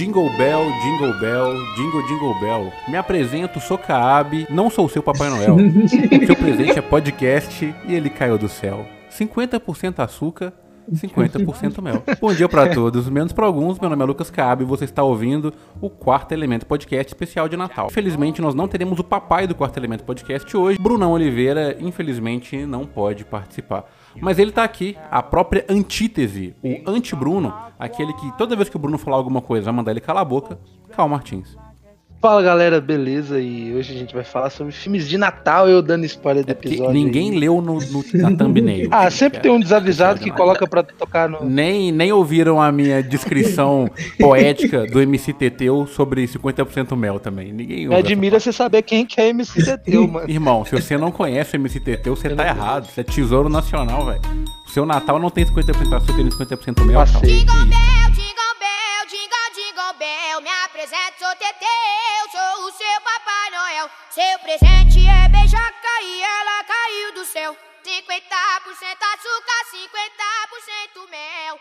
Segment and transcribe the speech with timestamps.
[0.00, 2.72] Jingle Bell, Jingle Bell, Jingle Jingle Bell.
[2.88, 5.58] Me apresento, sou Kaab, não sou seu Papai Noel.
[6.26, 8.86] seu presente é podcast e ele caiu do céu.
[9.10, 10.54] 50% açúcar,
[10.90, 12.02] 50% mel.
[12.18, 13.78] Bom dia para todos, menos para alguns.
[13.78, 15.52] Meu nome é Lucas Cabe e você está ouvindo
[15.82, 17.88] o Quarto Elemento Podcast especial de Natal.
[17.90, 20.78] Infelizmente, nós não teremos o papai do Quarto Elemento Podcast hoje.
[20.80, 23.84] Brunão Oliveira, infelizmente, não pode participar.
[24.18, 28.78] Mas ele tá aqui, a própria antítese, o anti-Bruno, aquele que toda vez que o
[28.78, 30.58] Bruno falar alguma coisa vai mandar ele calar a boca,
[30.90, 31.56] Cal Martins.
[32.20, 33.40] Fala galera, beleza?
[33.40, 36.52] E hoje a gente vai falar sobre filmes de Natal, eu dando spoiler do é
[36.52, 36.92] episódio.
[36.92, 37.38] Ninguém aí.
[37.38, 38.88] leu no, no, na thumbnail.
[38.92, 41.42] ah, sempre tem um desavisado que coloca pra tocar no.
[41.42, 43.88] Nem, nem ouviram a minha descrição
[44.20, 47.54] poética do MC Teteu sobre 50% mel também.
[47.54, 50.28] Ninguém Me admira você saber quem que é MC Teteu, mano.
[50.30, 52.86] Irmão, se você não conhece o MC Teteu, você tá errado.
[52.86, 54.20] Você é tesouro nacional, velho.
[54.66, 56.98] O seu Natal não tem 50% açúcar e 50% mel.
[56.98, 57.46] Passei.
[57.46, 57.99] Bell,
[60.00, 63.90] bell, me apresento, sou Teteu sou o seu Papai Noel.
[64.08, 67.54] Seu presente é beijoca e ela caiu do céu.
[67.84, 67.92] 50%
[69.12, 69.60] açúcar,
[71.04, 71.58] 50% mel.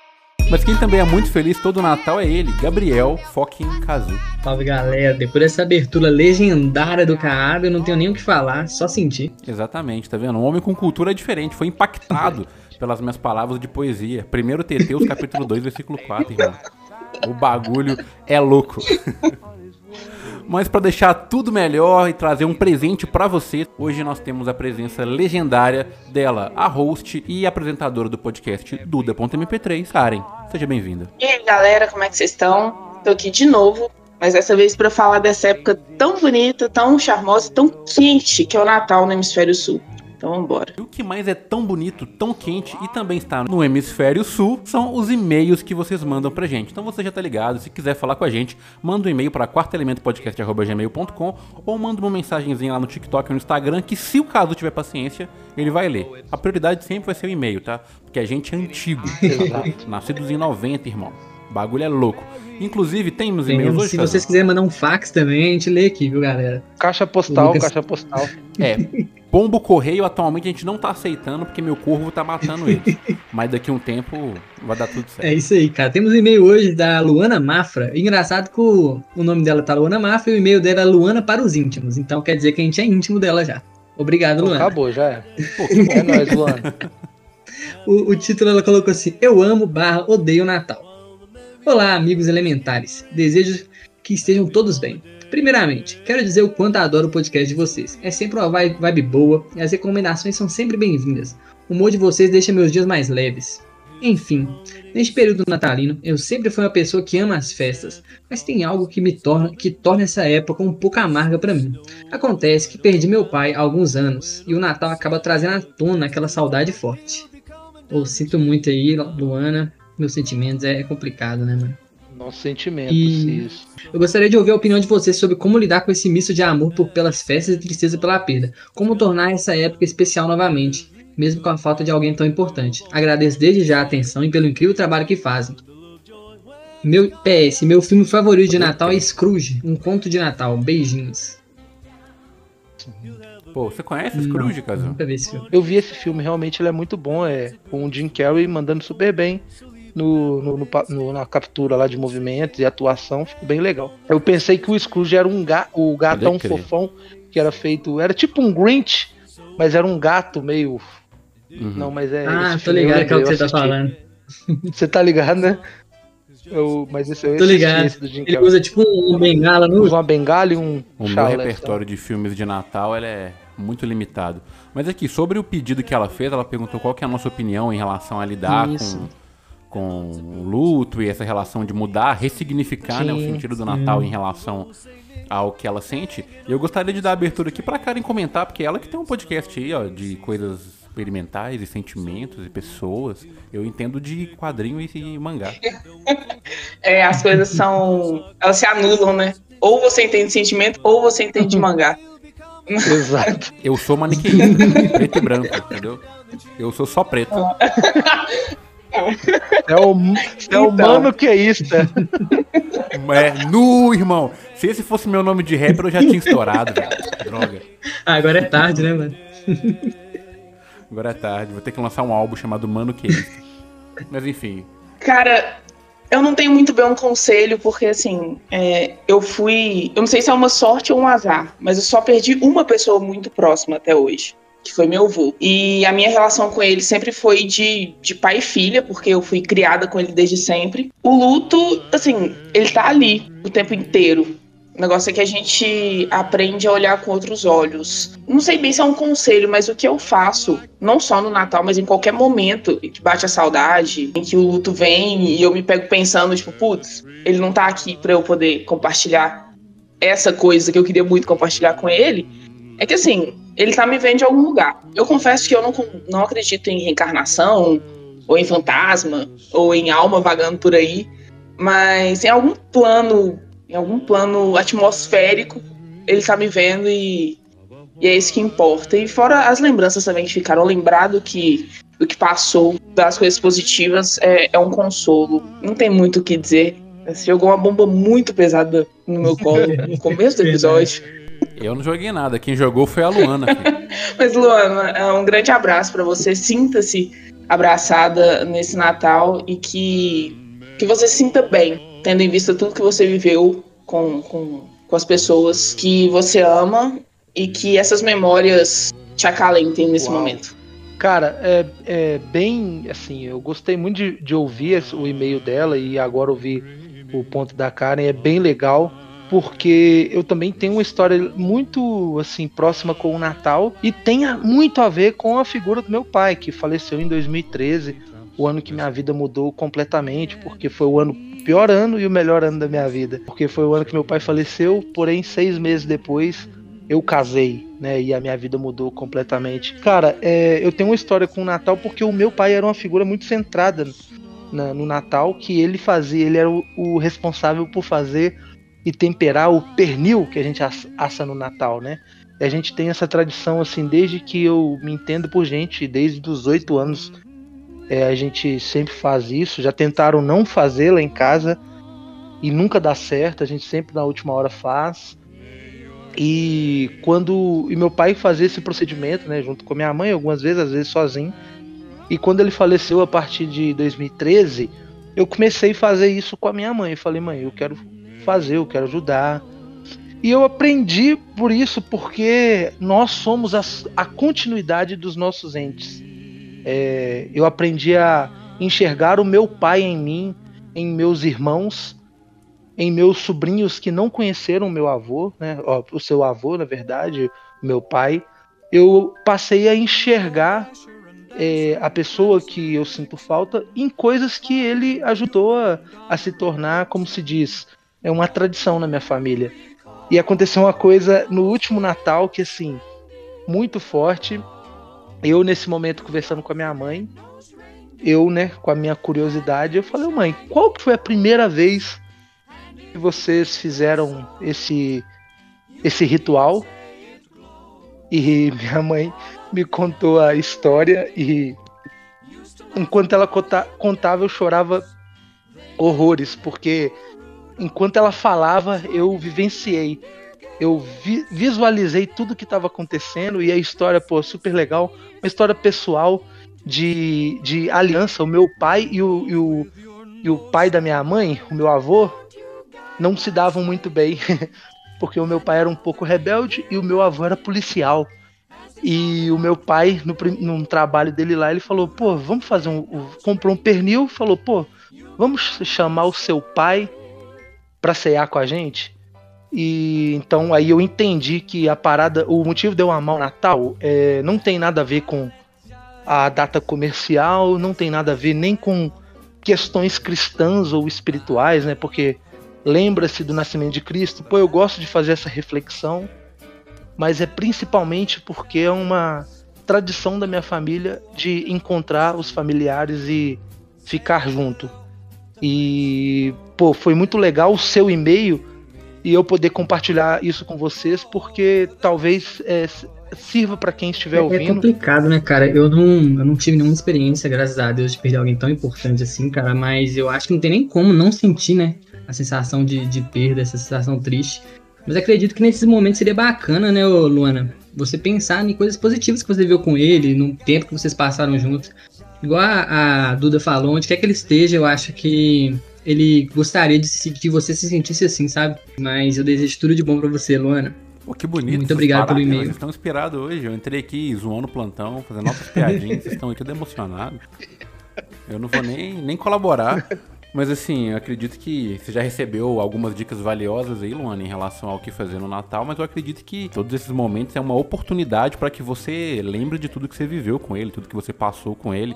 [0.49, 4.17] Mas quem também é muito feliz todo Natal é ele, Gabriel fucking Kazu.
[4.41, 8.69] Salve galera, depois dessa abertura legendária do Caab, eu não tenho nem o que falar,
[8.69, 9.33] só sentir.
[9.45, 10.39] Exatamente, tá vendo?
[10.39, 12.47] Um homem com cultura diferente, foi impactado
[12.79, 14.25] pelas minhas palavras de poesia.
[14.31, 16.78] Primeiro Teteus, capítulo 2, versículo 4, irmão.
[17.27, 18.81] O bagulho é louco.
[20.49, 24.53] Mas para deixar tudo melhor e trazer um presente para você, hoje nós temos a
[24.53, 30.23] presença legendária dela, a host e apresentadora do podcast Duda.mp3, Karen.
[30.51, 31.07] Seja bem-vinda.
[31.19, 32.71] E aí, galera, como é que vocês estão?
[33.03, 37.51] Tô aqui de novo, mas dessa vez para falar dessa época tão bonita, tão charmosa,
[37.51, 39.79] tão quente que é o Natal no Hemisfério Sul.
[40.19, 40.73] Então vambora.
[40.77, 44.59] E o que mais é tão bonito, tão quente e também está no hemisfério sul
[44.65, 46.73] são os e-mails que vocês mandam pra gente.
[46.73, 49.47] Então você já tá ligado, se quiser falar com a gente, manda um e-mail para
[49.47, 54.53] quartoelementopodcast.gmail.com ou manda uma mensagenzinha lá no TikTok ou no Instagram que se o caso
[54.55, 56.25] tiver paciência, ele vai ler.
[56.29, 57.79] A prioridade sempre vai ser o e-mail, tá?
[58.03, 59.03] Porque a gente é antigo.
[59.87, 61.13] Nascidos em 90, irmão.
[61.49, 62.23] O bagulho é louco.
[62.59, 63.89] Inclusive, tem nos e-mails hoje.
[63.89, 66.61] Se vocês quiserem mandar um fax também, a gente lê aqui, viu, galera?
[66.77, 67.63] Caixa postal, Lucas...
[67.63, 68.27] caixa postal.
[68.61, 68.75] É.
[69.31, 72.97] Pombo Correio atualmente a gente não tá aceitando porque meu corvo tá matando ele.
[73.31, 75.25] Mas daqui a um tempo vai dar tudo certo.
[75.25, 75.89] É isso aí, cara.
[75.89, 77.97] Temos um e-mail hoje da Luana Mafra.
[77.97, 81.21] Engraçado que o, o nome dela tá Luana Mafra e o e-mail dela é Luana
[81.21, 81.97] para os íntimos.
[81.97, 83.61] Então quer dizer que a gente é íntimo dela já.
[83.95, 84.57] Obrigado, Luana.
[84.57, 85.23] Acabou, já é.
[85.55, 86.75] Pô, é nóis, Luana.
[87.87, 90.88] o, o título ela colocou assim: Eu amo barra odeio Natal.
[91.65, 93.05] Olá, amigos elementares.
[93.11, 93.65] Desejo
[94.01, 95.03] que estejam todos bem.
[95.29, 97.99] Primeiramente, quero dizer o quanto adoro o podcast de vocês.
[98.01, 101.37] É sempre uma vibe, boa e as recomendações são sempre bem-vindas.
[101.67, 103.61] O humor de vocês deixa meus dias mais leves.
[104.01, 104.47] Enfim,
[104.95, 108.87] neste período natalino, eu sempre fui uma pessoa que ama as festas, mas tem algo
[108.87, 111.73] que me torna que torna essa época um pouco amarga para mim.
[112.09, 116.05] Acontece que perdi meu pai há alguns anos e o Natal acaba trazendo à tona
[116.05, 117.27] aquela saudade forte.
[117.91, 121.77] Eu sinto muito aí, Luana, meus sentimentos é complicado, né, mano?
[122.15, 123.45] Nossos sentimentos, e...
[123.45, 123.67] isso.
[123.93, 126.43] Eu gostaria de ouvir a opinião de vocês sobre como lidar com esse misto de
[126.43, 128.51] amor por, pelas festas e tristeza pela perda.
[128.73, 132.83] Como tornar essa época especial novamente, mesmo com a falta de alguém tão importante.
[132.91, 135.55] Agradeço desde já a atenção e pelo incrível trabalho que fazem.
[136.83, 140.57] Meu PS, meu filme favorito de Natal é Scrooge, um conto de Natal.
[140.57, 141.37] Beijinhos.
[143.53, 144.95] Pô, você conhece Scrooge, Caso?
[145.51, 148.83] Eu vi esse filme, realmente ele é muito bom, é com o Jim Carrey mandando
[148.83, 149.41] super bem
[149.95, 153.93] no, no, no, na captura lá de movimentos e atuação, ficou bem legal.
[154.07, 156.89] Eu pensei que o Scrooge era um ga, o gatão fofão
[157.31, 159.13] que era feito, era tipo um Grinch,
[159.57, 160.79] mas era um gato meio
[161.51, 161.73] uhum.
[161.75, 163.95] Não, mas é Ah, tô ligado que é o que você tá falando.
[164.71, 165.57] Você tá ligado, né?
[166.45, 167.85] Eu, mas esse, Tô ligado.
[167.85, 169.81] Esse Ele usa tipo um bengala no.
[169.81, 170.83] Usa uma bengala e um.
[170.97, 174.41] O meu repertório de filmes de Natal ele é muito limitado.
[174.73, 177.27] Mas aqui, sobre o pedido que ela fez, ela perguntou qual que é a nossa
[177.27, 178.97] opinião em relação a lidar Isso.
[178.97, 179.07] com
[179.69, 184.09] com o luto e essa relação de mudar, ressignificar né, o sentido do Natal em
[184.09, 184.71] relação
[185.29, 186.25] ao que ela sente.
[186.47, 189.05] E eu gostaria de dar abertura aqui para Karen comentar, porque ela que tem um
[189.05, 193.25] podcast aí, ó, de coisas experimentais e sentimentos e pessoas.
[193.53, 195.53] Eu entendo de quadrinho e mangá.
[196.81, 198.33] é, as coisas são.
[198.39, 199.33] Elas se anulam, né?
[199.61, 201.97] Ou você entende sentimento, ou você entende de mangá.
[202.67, 203.51] Exato.
[203.63, 205.99] Eu sou maniqueísta, preto e branco, entendeu?
[206.57, 207.35] Eu sou só preto.
[208.91, 209.91] É o,
[210.49, 210.71] é o então.
[210.71, 211.63] mano que é isso.
[211.73, 214.31] É, nu, irmão.
[214.55, 216.73] Se esse fosse meu nome de rapper, eu já tinha estourado,
[217.23, 217.61] Droga.
[218.05, 219.15] Ah, agora é tarde, né, mano?
[220.91, 221.53] Agora é tarde.
[221.53, 223.31] Vou ter que lançar um álbum chamado Mano que é isso.
[224.09, 224.65] Mas enfim.
[224.99, 225.59] Cara,
[226.11, 229.91] Eu não tenho muito bem um conselho, porque assim, é, eu fui.
[229.95, 232.65] Eu não sei se é uma sorte ou um azar, mas eu só perdi uma
[232.65, 235.33] pessoa muito próxima até hoje que foi meu avô.
[235.39, 239.21] E a minha relação com ele sempre foi de, de pai e filha, porque eu
[239.21, 240.91] fui criada com ele desde sempre.
[241.03, 244.37] O luto, assim, ele tá ali o tempo inteiro.
[244.79, 248.17] O negócio é que a gente aprende a olhar com outros olhos.
[248.25, 251.29] Não sei bem se é um conselho, mas o que eu faço, não só no
[251.29, 255.41] Natal, mas em qualquer momento que bate a saudade, em que o luto vem e
[255.41, 259.53] eu me pego pensando, tipo, putz, ele não tá aqui para eu poder compartilhar
[259.99, 262.25] essa coisa que eu queria muito compartilhar com ele.
[262.77, 264.81] É que assim, ele tá me vendo de algum lugar.
[264.95, 265.73] Eu confesso que eu não,
[266.09, 267.79] não acredito em reencarnação,
[268.25, 271.07] ou em fantasma, ou em alma vagando por aí,
[271.57, 275.61] mas em algum plano em algum plano atmosférico,
[276.07, 277.37] ele tá me vendo e,
[278.01, 278.97] e é isso que importa.
[278.97, 281.69] E fora as lembranças também que ficaram, lembrado que
[281.99, 285.43] do que passou, das coisas positivas, é, é um consolo.
[285.61, 286.77] Não tem muito o que dizer.
[287.25, 291.03] Jogou uma bomba muito pesada no meu colo no começo do episódio.
[291.61, 293.47] Eu não joguei nada, quem jogou foi a Luana.
[294.17, 296.35] Mas, Luana, é um grande abraço para você.
[296.35, 297.11] Sinta-se
[297.49, 300.37] abraçada nesse Natal e que,
[300.77, 304.95] que você se sinta bem tendo em vista tudo que você viveu com, com, com
[304.95, 306.97] as pessoas que você ama
[307.35, 310.19] e que essas memórias te acalentem nesse Uau.
[310.19, 310.55] momento.
[310.97, 315.97] Cara, é, é bem assim, eu gostei muito de, de ouvir o e-mail dela e
[315.97, 316.63] agora ouvir
[317.13, 318.91] o ponto da Karen, é bem legal
[319.29, 324.81] porque eu também tenho uma história muito assim próxima com o Natal e tem muito
[324.81, 327.95] a ver com a figura do meu pai que faleceu em 2013,
[328.37, 332.09] o ano que minha vida mudou completamente, porque foi o ano pior ano e o
[332.09, 333.21] melhor ano da minha vida.
[333.25, 336.47] Porque foi o ano que meu pai faleceu, porém, seis meses depois
[336.87, 338.01] eu casei, né?
[338.01, 339.75] E a minha vida mudou completamente.
[339.75, 342.73] Cara, é, eu tenho uma história com o Natal porque o meu pai era uma
[342.73, 343.85] figura muito centrada
[344.51, 348.35] na, no Natal, que ele fazia, ele era o, o, responsável por fazer
[348.89, 350.63] e temperar o pernil que a gente
[350.97, 351.99] assa no Natal, né?
[352.39, 356.27] E a gente tem essa tradição assim desde que eu me entendo por gente, desde
[356.27, 357.11] os oito anos
[357.87, 359.61] é, a gente sempre faz isso.
[359.61, 361.55] Já tentaram não fazê-la em casa
[362.41, 363.43] e nunca dá certo.
[363.43, 365.15] A gente sempre na última hora faz.
[366.17, 370.63] E quando e meu pai fazia esse procedimento, né, junto com minha mãe, algumas vezes,
[370.63, 371.31] às vezes sozinho.
[372.09, 374.67] E quando ele faleceu a partir de 2013,
[375.15, 376.91] eu comecei a fazer isso com a minha mãe.
[376.91, 377.77] Eu falei, mãe, eu quero
[378.19, 379.41] fazer, eu quero ajudar.
[380.21, 383.61] E eu aprendi por isso, porque nós somos a,
[383.95, 386.03] a continuidade dos nossos entes.
[386.65, 388.29] É, eu aprendi a
[388.59, 390.35] enxergar o meu pai em mim,
[390.75, 391.97] em meus irmãos,
[392.77, 395.57] em meus sobrinhos que não conheceram meu avô, né?
[395.91, 397.29] O seu avô, na verdade,
[397.61, 398.23] meu pai.
[398.71, 400.69] Eu passei a enxergar
[401.37, 406.31] é, a pessoa que eu sinto falta em coisas que ele ajudou a, a se
[406.31, 407.67] tornar, como se diz,
[408.03, 409.51] é uma tradição na minha família.
[410.09, 412.79] E aconteceu uma coisa no último Natal que, assim,
[413.47, 414.41] muito forte
[415.23, 417.07] eu nesse momento conversando com a minha mãe,
[417.99, 421.99] eu, né, com a minha curiosidade, eu falei, mãe, qual foi a primeira vez
[422.91, 425.03] que vocês fizeram esse
[425.83, 426.65] esse ritual?
[428.11, 429.13] E minha mãe
[429.51, 431.55] me contou a história e
[432.75, 434.83] enquanto ela contava eu chorava
[435.77, 436.91] horrores, porque
[437.59, 439.99] enquanto ela falava eu vivenciei
[440.59, 444.93] eu vi, visualizei tudo que estava acontecendo e a história, pô, super legal.
[445.21, 446.21] Uma história pessoal
[446.65, 448.23] de, de aliança.
[448.23, 449.67] O meu pai e o, e o,
[450.21, 452.11] e o pai da minha mãe, o meu avô,
[452.99, 454.19] não se davam muito bem.
[454.99, 458.05] Porque o meu pai era um pouco rebelde e o meu avô era policial.
[458.83, 462.83] E o meu pai, no, num trabalho dele lá, ele falou: pô, vamos fazer um.
[463.23, 464.65] Comprou um pernil, falou: pô,
[465.17, 466.89] vamos chamar o seu pai
[467.81, 468.95] pra cear com a gente?
[469.51, 473.75] E então aí eu entendi que a parada, o motivo de eu amar o Natal
[473.79, 475.31] é, não tem nada a ver com
[476.05, 478.91] a data comercial, não tem nada a ver nem com
[479.41, 481.75] questões cristãs ou espirituais, né?
[481.75, 482.17] Porque
[482.63, 484.23] lembra-se do nascimento de Cristo.
[484.23, 486.07] Pô, eu gosto de fazer essa reflexão,
[486.97, 489.25] mas é principalmente porque é uma
[489.65, 493.39] tradição da minha família de encontrar os familiares e
[493.85, 494.69] ficar junto.
[495.41, 498.43] E pô, foi muito legal o seu e-mail
[499.01, 502.67] e eu poder compartilhar isso com vocês, porque talvez é,
[503.15, 504.41] sirva para quem estiver é, é ouvindo.
[504.41, 505.47] É complicado, né, cara?
[505.47, 505.85] Eu não,
[506.19, 509.55] eu não tive nenhuma experiência, graças a Deus, de perder alguém tão importante assim, cara,
[509.55, 511.75] mas eu acho que não tem nem como não sentir, né?
[512.05, 514.41] A sensação de, de perda, essa sensação triste.
[514.85, 517.55] Mas acredito que nesses momentos seria bacana, né, Luana?
[517.73, 521.39] Você pensar em coisas positivas que você viu com ele, no tempo que vocês passaram
[521.39, 521.71] juntos.
[522.21, 526.77] Igual a, a Duda falou, onde quer que ele esteja, eu acho que ele gostaria
[526.79, 528.59] de se- que você se sentisse assim, sabe?
[528.79, 530.75] Mas eu desejo tudo de bom pra você, Luana.
[531.05, 531.57] Pô, que bonito.
[531.57, 532.41] Muito obrigado pelo e-mail.
[532.41, 533.43] Vocês estão inspirados hoje.
[533.45, 536.03] Eu entrei aqui zoando o plantão, fazendo altas piadinhas.
[536.03, 537.19] vocês estão tudo emocionados.
[538.29, 539.87] Eu não vou nem, nem colaborar.
[540.31, 544.69] Mas assim, eu acredito que você já recebeu algumas dicas valiosas aí, Luana, em relação
[544.69, 548.37] ao que fazer no Natal, mas eu acredito que todos esses momentos é uma oportunidade
[548.37, 551.55] para que você lembre de tudo que você viveu com ele, tudo que você passou
[551.55, 551.95] com ele.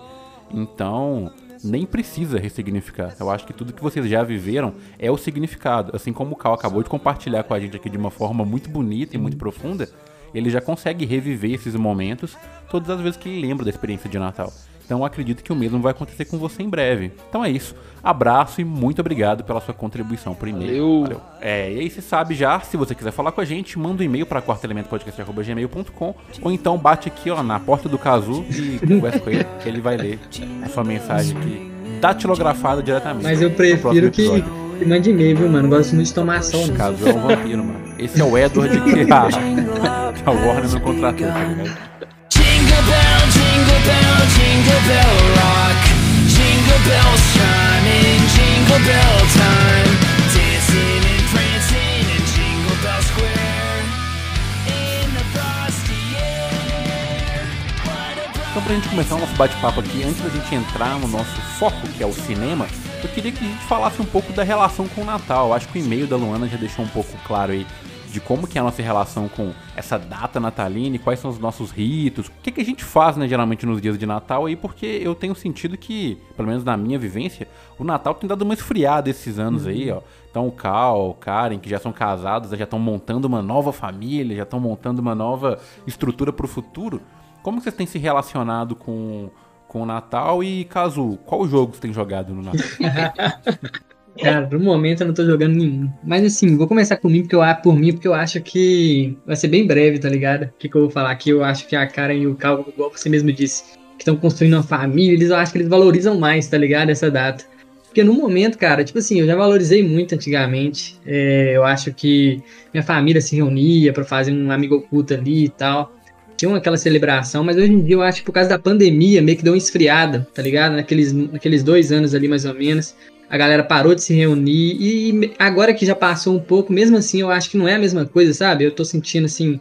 [0.51, 1.31] Então,
[1.63, 3.15] nem precisa ressignificar.
[3.19, 5.95] Eu acho que tudo que vocês já viveram é o significado.
[5.95, 8.69] Assim como o Cal acabou de compartilhar com a gente aqui de uma forma muito
[8.69, 9.89] bonita e muito profunda,
[10.33, 12.35] ele já consegue reviver esses momentos
[12.69, 14.51] todas as vezes que ele lembra da experiência de Natal.
[14.85, 17.11] Então acredito que o mesmo vai acontecer com você em breve.
[17.29, 17.75] Então é isso.
[18.03, 21.03] Abraço e muito obrigado pela sua contribuição por e-mail.
[21.03, 21.21] Valeu.
[21.39, 24.05] É, e aí você sabe já, se você quiser falar com a gente, manda um
[24.05, 29.29] e-mail para quartoelementopodcast.gmail.com ou então bate aqui ó, na porta do Cazu e conversa com
[29.29, 30.19] ele, que ele vai ler
[30.63, 31.71] a sua mensagem aqui,
[32.01, 33.23] datilografada diretamente.
[33.23, 34.43] Mas eu prefiro que,
[34.79, 35.69] que mande e-mail, viu, mano?
[35.69, 36.75] Gosto muito de tomar sol, né?
[36.75, 37.79] Cazu é um vampiro, mano.
[37.97, 41.93] Esse é o Edward que a, que a Warner não contratou, tá ligado?
[42.73, 45.77] Jingle bell, jingle bell, jingle bell rock.
[46.25, 47.23] Jingle bells
[48.33, 49.93] jingle bell time.
[51.75, 53.83] And in Jingle Bell Square.
[54.65, 57.45] In the frosty air.
[58.49, 61.87] Então, pra gente começar o nosso bate-papo aqui, antes da gente entrar no nosso foco,
[61.89, 62.67] que é o cinema,
[63.03, 65.53] eu queria que a gente falasse um pouco da relação com o Natal.
[65.53, 67.67] Acho que o e-mail da Luana já deixou um pouco claro aí
[68.13, 71.39] de como que é a nossa relação com essa data natalina e quais são os
[71.39, 74.55] nossos ritos, o que, que a gente faz, né, geralmente nos dias de Natal aí,
[74.55, 77.47] porque eu tenho sentido que, pelo menos na minha vivência,
[77.79, 80.01] o Natal tem dado uma esfriada esses anos aí, ó.
[80.29, 84.37] Então o Cal, o Karen, que já são casados, já estão montando uma nova família,
[84.37, 87.01] já estão montando uma nova estrutura pro futuro.
[87.41, 89.31] Como que vocês têm se relacionado com,
[89.67, 92.61] com o Natal e, caso, qual jogo você tem jogado no Natal?
[94.19, 95.89] Cara, no momento eu não tô jogando nenhum.
[96.03, 99.47] Mas assim, vou começar comigo porque eu, por mim, porque eu acho que vai ser
[99.47, 100.43] bem breve, tá ligado?
[100.43, 101.31] O que, que eu vou falar aqui?
[101.31, 103.63] Eu acho que a Karen e o Cal, igual você mesmo disse,
[103.97, 106.89] que estão construindo uma família, eles, eu acho que eles valorizam mais, tá ligado?
[106.89, 107.45] Essa data.
[107.85, 110.99] Porque no momento, cara, tipo assim, eu já valorizei muito antigamente.
[111.05, 112.41] É, eu acho que
[112.73, 115.95] minha família se reunia pra fazer um amigo oculto ali e tal.
[116.35, 119.37] Tinha aquela celebração, mas hoje em dia eu acho que por causa da pandemia meio
[119.37, 120.75] que deu uma esfriada, tá ligado?
[120.75, 122.95] Naqueles, naqueles dois anos ali mais ou menos
[123.33, 127.19] a galera parou de se reunir e agora que já passou um pouco, mesmo assim
[127.19, 128.63] eu acho que não é a mesma coisa, sabe?
[128.63, 129.59] Eu tô sentindo assim,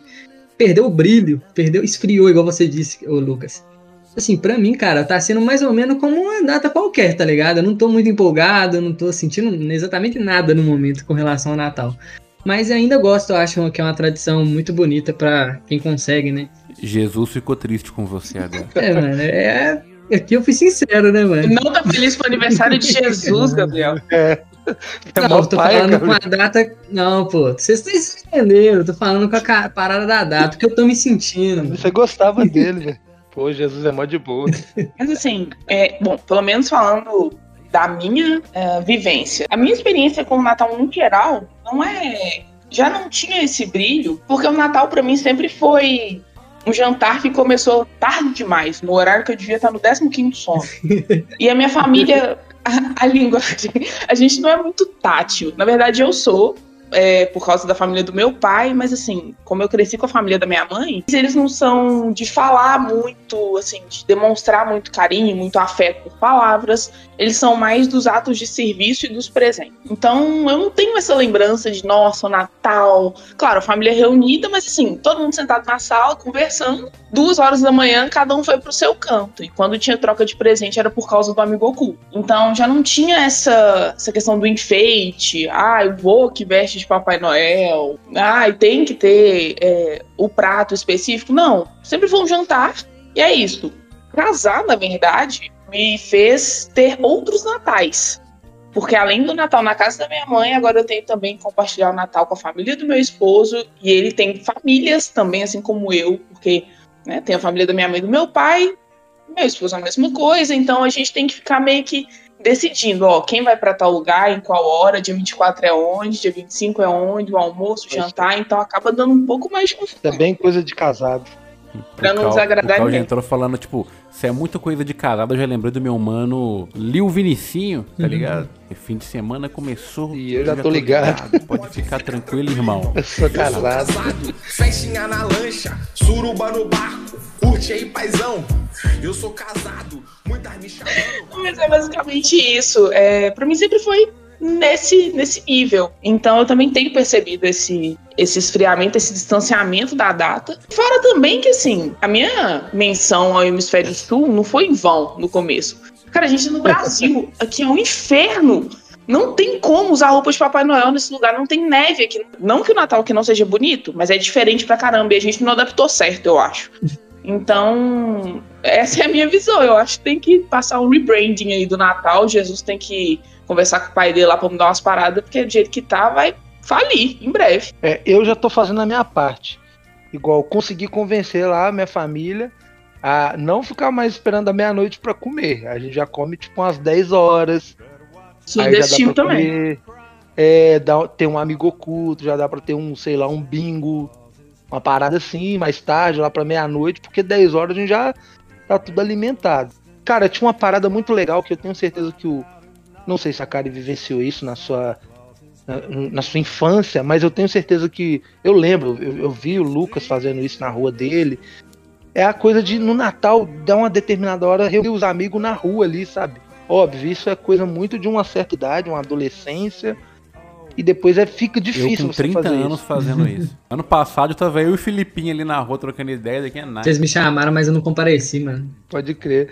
[0.59, 3.65] perdeu o brilho, perdeu, esfriou, igual você disse, ô Lucas.
[4.15, 7.61] Assim, pra mim, cara, tá sendo mais ou menos como uma data qualquer, tá ligado?
[7.61, 11.57] Eu não tô muito empolgado, não tô sentindo exatamente nada no momento com relação ao
[11.57, 11.97] Natal.
[12.45, 16.51] Mas ainda gosto, eu acho que é uma tradição muito bonita pra quem consegue, né?
[16.79, 18.69] Jesus ficou triste com você agora.
[18.77, 19.83] É, mano, é.
[20.13, 21.49] Aqui eu fui sincero, né, mano?
[21.49, 23.97] Não tá feliz com o aniversário de Jesus, Gabriel.
[24.11, 24.43] É
[25.17, 26.07] não, mó eu tô pai, falando cara.
[26.07, 26.77] com a data.
[26.91, 28.79] Não, pô, vocês estão entendendo.
[28.79, 31.65] Eu tô falando com a parada da data, porque eu tô me sentindo.
[31.65, 31.77] mano.
[31.77, 32.99] Você gostava dele, velho.
[33.33, 34.49] Pô, Jesus é mó de boa.
[34.99, 37.33] Mas assim, é, bom, pelo menos falando
[37.71, 39.47] da minha é, vivência.
[39.51, 42.45] A minha experiência com o Natal no geral não é.
[42.71, 46.23] Já não tinha esse brilho, porque o Natal pra mim sempre foi
[46.67, 50.63] um jantar que começou tarde demais, no horário que eu devia estar no 15 sono.
[51.39, 53.41] E a minha família, a, a língua,
[54.09, 55.53] a gente não é muito tátil.
[55.57, 56.57] Na verdade, eu sou.
[56.93, 60.09] É, por causa da família do meu pai, mas assim, como eu cresci com a
[60.09, 65.37] família da minha mãe, eles não são de falar muito, assim, de demonstrar muito carinho,
[65.37, 69.75] muito afeto por palavras, eles são mais dos atos de serviço e dos presentes.
[69.89, 73.15] Então, eu não tenho essa lembrança de, nossa, Natal.
[73.37, 76.91] Claro, a família reunida, mas assim, todo mundo sentado na sala, conversando.
[77.13, 79.45] Duas horas da manhã, cada um foi pro seu canto.
[79.45, 81.99] E quando tinha troca de presente, era por causa do amigo oculto.
[82.13, 85.49] Então, já não tinha essa, essa questão do enfeite.
[85.49, 87.99] Ah, eu vou que veste de Papai Noel.
[88.15, 91.33] Ah, tem que ter é, o prato específico.
[91.33, 92.75] Não, sempre um jantar.
[93.15, 93.73] E é isso.
[94.15, 98.21] Casar, na verdade, me fez ter outros natais.
[98.73, 101.91] Porque além do Natal na casa da minha mãe, agora eu tenho também que compartilhar
[101.91, 103.67] o Natal com a família do meu esposo.
[103.83, 106.65] E ele tem famílias também, assim como eu, porque
[107.07, 108.75] né, tem a família da minha mãe e do meu pai.
[109.35, 110.55] Meu esposo é a mesma coisa.
[110.55, 112.07] Então a gente tem que ficar meio que
[112.43, 116.33] decidindo, ó, quem vai para tal lugar, em qual hora, dia 24 é onde, dia
[116.33, 118.39] 25 é onde, o almoço, o jantar.
[118.39, 121.25] Então acaba dando um pouco mais de É bem coisa de casado.
[121.97, 123.01] Pra O não Cal- desagradar O Cal já ninguém.
[123.01, 126.69] entrou falando, tipo, se é muita coisa de casado, eu já lembrei do meu mano
[126.75, 128.49] Lil Vinicinho, tá ligado?
[128.71, 130.15] E fim de semana começou.
[130.15, 131.41] E eu já tô ligado.
[131.47, 132.93] Pode ficar tranquilo, irmão.
[132.97, 133.63] Eu sou casado.
[133.63, 138.45] casado, festinha na lancha, suruba no barco, curte aí, paizão.
[139.03, 140.95] Eu sou casado, muitas me chamando.
[141.43, 142.91] Mas é basicamente isso.
[142.93, 144.11] É, para mim sempre foi
[144.41, 145.91] nesse, nesse nível.
[146.03, 150.59] Então eu também tenho percebido esse, esse esfriamento, esse distanciamento da data.
[150.71, 155.29] Fora também que, assim, a minha menção ao hemisfério sul não foi em vão no
[155.29, 155.81] começo.
[156.11, 158.69] Cara, a gente no Brasil, aqui é um inferno.
[159.07, 162.25] Não tem como usar roupa de Papai Noel nesse lugar, não tem neve aqui.
[162.39, 165.21] Não que o Natal aqui não seja bonito, mas é diferente pra caramba e a
[165.21, 166.71] gente não adaptou certo, eu acho.
[167.25, 169.63] Então, essa é a minha visão.
[169.63, 172.29] Eu acho que tem que passar um rebranding aí do Natal.
[172.29, 175.51] Jesus tem que conversar com o pai dele lá pra mudar umas paradas, porque do
[175.51, 177.73] jeito que tá, vai falir em breve.
[177.83, 179.61] É, eu já tô fazendo a minha parte.
[180.13, 182.51] Igual, consegui convencer lá a minha família
[183.03, 185.67] a não ficar mais esperando a meia-noite pra comer.
[185.67, 187.77] A gente já come tipo umas 10 horas.
[188.47, 189.47] Sou aí desse time também.
[189.47, 189.81] comer.
[190.37, 194.11] É, dá, tem um amigo oculto, já dá pra ter um, sei lá, um bingo.
[194.71, 198.15] Uma parada assim, mais tarde, lá pra meia-noite, porque 10 horas a gente já
[198.67, 199.75] tá tudo alimentado.
[200.05, 202.45] Cara, tinha uma parada muito legal que eu tenho certeza que o.
[203.07, 204.99] Não sei se a Kari vivenciou isso na sua.
[206.11, 208.23] Na, sua infância, mas eu tenho certeza que.
[208.43, 211.39] Eu lembro, eu, eu vi o Lucas fazendo isso na rua dele.
[212.15, 215.85] É a coisa de no Natal dar uma determinada hora reunir os amigos na rua
[215.85, 216.41] ali, sabe?
[216.69, 219.97] Óbvio, isso é coisa muito de uma certa idade, uma adolescência.
[220.77, 222.87] E depois é, fica Eu difícil com você 30 fazer anos isso.
[222.87, 223.57] fazendo isso.
[223.69, 226.65] Ano passado eu tava eu e o Filipinho ali na rua trocando ideia, daqui é
[226.65, 226.85] nada.
[226.85, 228.69] Vocês me chamaram, mas eu não compareci, mano.
[228.89, 229.49] Pode crer.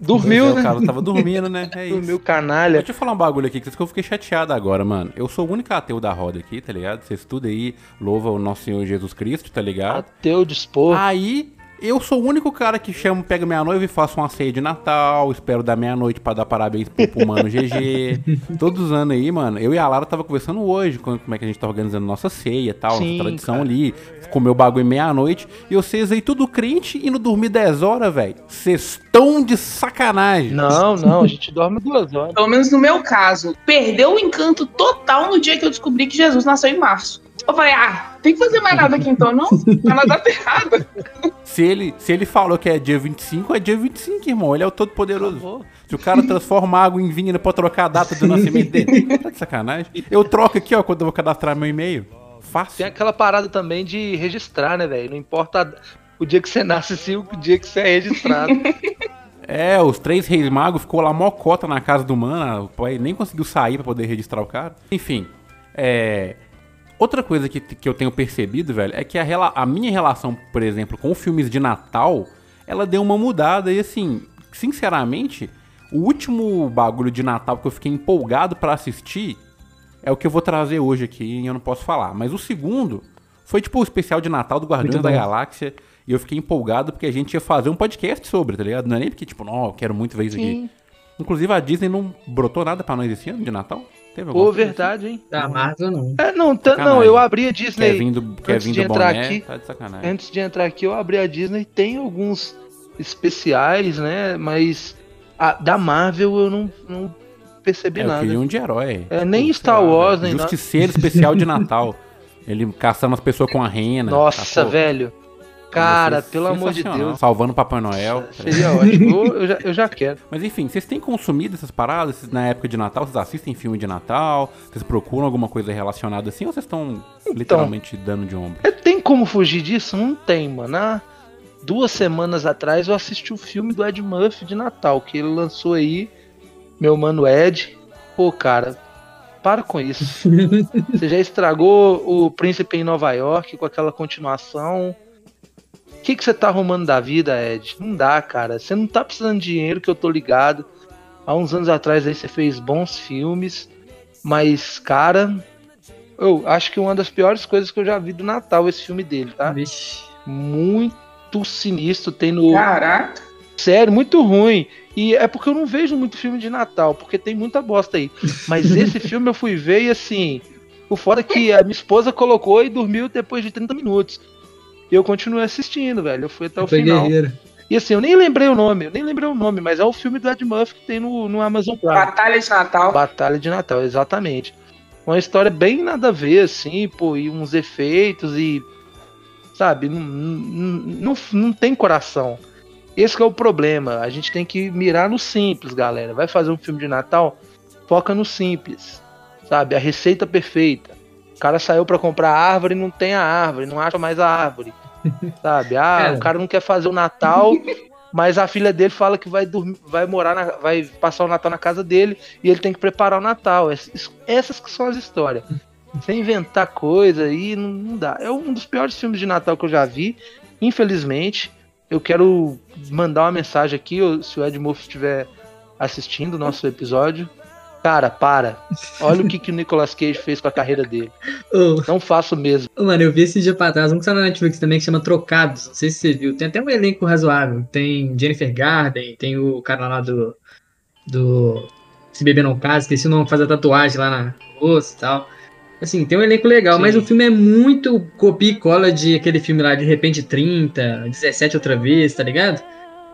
[0.00, 0.60] Dormiu, é, né?
[0.60, 1.70] O cara tava dormindo, né?
[1.74, 1.96] É isso.
[1.96, 2.78] Dormiu canalha.
[2.78, 5.12] Deixa eu falar um bagulho aqui, que eu fiquei chateado agora, mano.
[5.16, 7.02] Eu sou o único ateu da roda aqui, tá ligado?
[7.02, 10.06] Vocês tudo aí, louva o nosso Senhor Jesus Cristo, tá ligado?
[10.18, 10.96] Ateu dispor.
[10.96, 14.52] Aí, eu sou o único cara que chama, pega minha noiva e faço uma ceia
[14.52, 18.20] de Natal, espero dar meia-noite pra dar parabéns pro, pro mano GG.
[18.58, 19.58] Todos os anos aí, mano.
[19.58, 22.06] Eu e a Lara tava conversando hoje com- como é que a gente tá organizando
[22.06, 23.66] nossa ceia e tal, Sim, nossa tradição cara.
[23.66, 23.94] ali.
[24.30, 25.48] Comer o bagulho meia-noite.
[25.70, 28.34] E vocês aí tudo crente e não dormir 10 horas, velho.
[28.46, 30.50] Vocês estão de sacanagem.
[30.50, 32.34] Não, não, a gente dorme duas horas.
[32.34, 36.16] Pelo menos no meu caso, perdeu o encanto total no dia que eu descobri que
[36.16, 37.22] Jesus nasceu em março.
[37.48, 39.48] Eu falei, ah, tem que fazer mais nada aqui então, não?
[39.48, 40.86] Tá na data errada.
[41.42, 44.54] Se ele, se ele falou que é dia 25, é dia 25, irmão.
[44.54, 45.64] Ele é o todo-poderoso.
[45.88, 49.08] Se o cara transforma água em vinho, ele pode trocar a data do nascimento dele.
[49.18, 49.86] Tá de sacanagem?
[50.08, 52.06] Eu troco aqui, ó, quando eu vou cadastrar meu e-mail.
[52.40, 52.76] Fácil.
[52.76, 55.10] Tem aquela parada também de registrar, né, velho?
[55.10, 55.74] Não importa
[56.18, 58.52] o dia que você nasce, sim, o dia que você é registrado.
[59.50, 62.64] É, os três reis magos ficou lá mocota na casa do mano.
[62.64, 64.76] O pai nem conseguiu sair pra poder registrar o cara.
[64.92, 65.26] Enfim,
[65.74, 66.36] é.
[66.98, 70.62] Outra coisa que, que eu tenho percebido, velho, é que a, a minha relação, por
[70.62, 72.26] exemplo, com filmes de Natal,
[72.66, 75.48] ela deu uma mudada e assim, sinceramente,
[75.92, 79.36] o último bagulho de Natal que eu fiquei empolgado pra assistir
[80.02, 82.14] é o que eu vou trazer hoje aqui e eu não posso falar.
[82.14, 83.02] Mas o segundo
[83.44, 85.10] foi tipo o especial de Natal do Guardiões da.
[85.10, 85.74] Galáxia.
[86.06, 88.86] E eu fiquei empolgado porque a gente ia fazer um podcast sobre, tá ligado?
[88.86, 90.70] Não é nem porque, tipo, não, eu quero muito ver isso aqui.
[91.20, 93.82] Inclusive a Disney não brotou nada pra nós esse ano de Natal.
[94.14, 95.22] Teve Pô, coisa verdade, hein?
[95.30, 96.14] Da Marvel, não.
[96.18, 97.64] É, não, tá- não, eu abri a assim?
[97.64, 97.86] Disney.
[97.92, 100.10] Quer vir do, quer antes vir de do entrar boné, aqui- tá de sacanagem.
[100.10, 101.64] Antes de entrar aqui, eu abri a Disney.
[101.64, 102.56] Tem alguns
[102.98, 104.36] especiais, né?
[104.36, 104.96] Mas
[105.38, 107.14] a- da Marvel eu não, não
[107.62, 108.20] percebi É, eu nada.
[108.22, 109.06] queria um de herói.
[109.08, 110.42] É, nem Star Wars, nem nada.
[110.42, 111.94] Justiceiro especial de Natal.
[112.46, 114.10] Ele caçando as pessoas com a rena.
[114.10, 115.12] Nossa, velho.
[115.70, 116.82] Cara, pelo amor de.
[116.82, 117.18] Deus.
[117.18, 118.24] Salvando o Papai Noel.
[118.32, 119.26] Seria ótimo.
[119.26, 120.18] Eu, já, eu já quero.
[120.30, 123.04] Mas enfim, vocês têm consumido essas paradas Vocês- na época de Natal?
[123.04, 124.52] Vocês assistem filme de Natal?
[124.70, 126.46] Vocês procuram alguma coisa relacionada assim?
[126.46, 127.02] Ou vocês estão
[127.34, 128.56] literalmente dando de ombro?
[128.64, 129.96] É, tem como fugir disso?
[129.96, 130.76] Não tem, mano.
[130.76, 131.00] Há
[131.62, 135.74] duas semanas atrás eu assisti o filme do Ed Murphy de Natal, que ele lançou
[135.74, 136.08] aí,
[136.80, 137.76] meu mano Ed.
[138.16, 138.76] Pô, cara,
[139.42, 140.28] para com isso.
[140.92, 144.96] Você já estragou o Príncipe em Nova York com aquela continuação.
[145.98, 147.76] O que, que você tá arrumando da vida, Ed?
[147.78, 148.58] Não dá, cara.
[148.58, 150.64] Você não tá precisando de dinheiro, que eu tô ligado.
[151.26, 153.68] Há uns anos atrás aí você fez bons filmes,
[154.22, 155.44] mas, cara,
[156.18, 159.04] eu acho que uma das piores coisas que eu já vi do Natal esse filme
[159.04, 159.52] dele, tá?
[159.52, 160.04] Vixe.
[160.24, 162.52] Muito sinistro, tem no.
[162.52, 163.22] Caraca.
[163.56, 164.66] Sério, muito ruim.
[164.96, 168.10] E é porque eu não vejo muito filme de Natal, porque tem muita bosta aí.
[168.46, 170.40] Mas esse filme eu fui ver e assim.
[170.88, 174.20] O foda é que a minha esposa colocou e dormiu depois de 30 minutos.
[174.90, 176.24] E eu continuei assistindo, velho.
[176.24, 177.02] Eu fui até o Foi final.
[177.02, 177.32] guerreiro.
[177.70, 179.92] E assim, eu nem lembrei o nome, eu nem lembrei o nome, mas é o
[179.92, 181.94] filme do Ed Murphy que tem no, no Amazon Prime.
[181.94, 182.92] Batalha de Natal.
[182.92, 184.54] Batalha de Natal, exatamente.
[185.06, 188.62] Uma história bem nada a ver, assim, pô, e uns efeitos e.
[189.54, 189.88] sabe?
[189.88, 192.38] Não, não, não, não tem coração.
[192.96, 194.00] Esse que é o problema.
[194.00, 196.14] A gente tem que mirar no simples, galera.
[196.14, 197.38] Vai fazer um filme de Natal,
[197.86, 199.02] foca no simples,
[199.48, 199.76] sabe?
[199.76, 200.97] A receita perfeita.
[201.38, 204.28] O cara saiu pra comprar árvore e não tem a árvore, não acha mais a
[204.28, 204.74] árvore,
[205.40, 205.76] sabe?
[205.76, 206.14] Ah, Cara.
[206.14, 207.52] o cara não quer fazer o Natal,
[208.12, 211.48] mas a filha dele fala que vai dormir, vai morar, na- vai passar o Natal
[211.50, 213.70] na casa dele e ele tem que preparar o Natal.
[213.70, 215.44] Essas, essas que são as histórias.
[216.04, 218.18] Sem inventar coisa aí, não, não dá.
[218.20, 220.16] É um dos piores filmes de Natal que eu já vi,
[220.60, 221.50] infelizmente.
[221.90, 222.58] Eu quero
[222.90, 225.26] mandar uma mensagem aqui, se o Ed Murphy estiver
[225.78, 227.28] assistindo o nosso episódio.
[227.82, 228.58] Cara, para.
[229.00, 231.10] Olha o que, que o Nicolas Cage fez com a carreira dele.
[231.52, 232.68] Ô, Não faço mesmo.
[232.76, 234.84] ô, mano, eu vi esse dia pra trás, um que tá na Netflix também que
[234.84, 235.68] chama Trocados.
[235.68, 236.36] Não sei se você viu.
[236.36, 237.64] Tem até um elenco razoável.
[237.70, 240.34] Tem Jennifer Garden, tem o cara lá do.
[241.06, 241.66] do.
[242.12, 245.28] Se Beber Não Casa, esqueci o nome, faz a tatuagem lá na rosto e tal.
[245.80, 246.82] Assim, tem um elenco legal, Sim.
[246.82, 251.04] mas o filme é muito copia e cola de aquele filme lá de Repente 30,
[251.08, 252.60] 17 outra vez, tá ligado?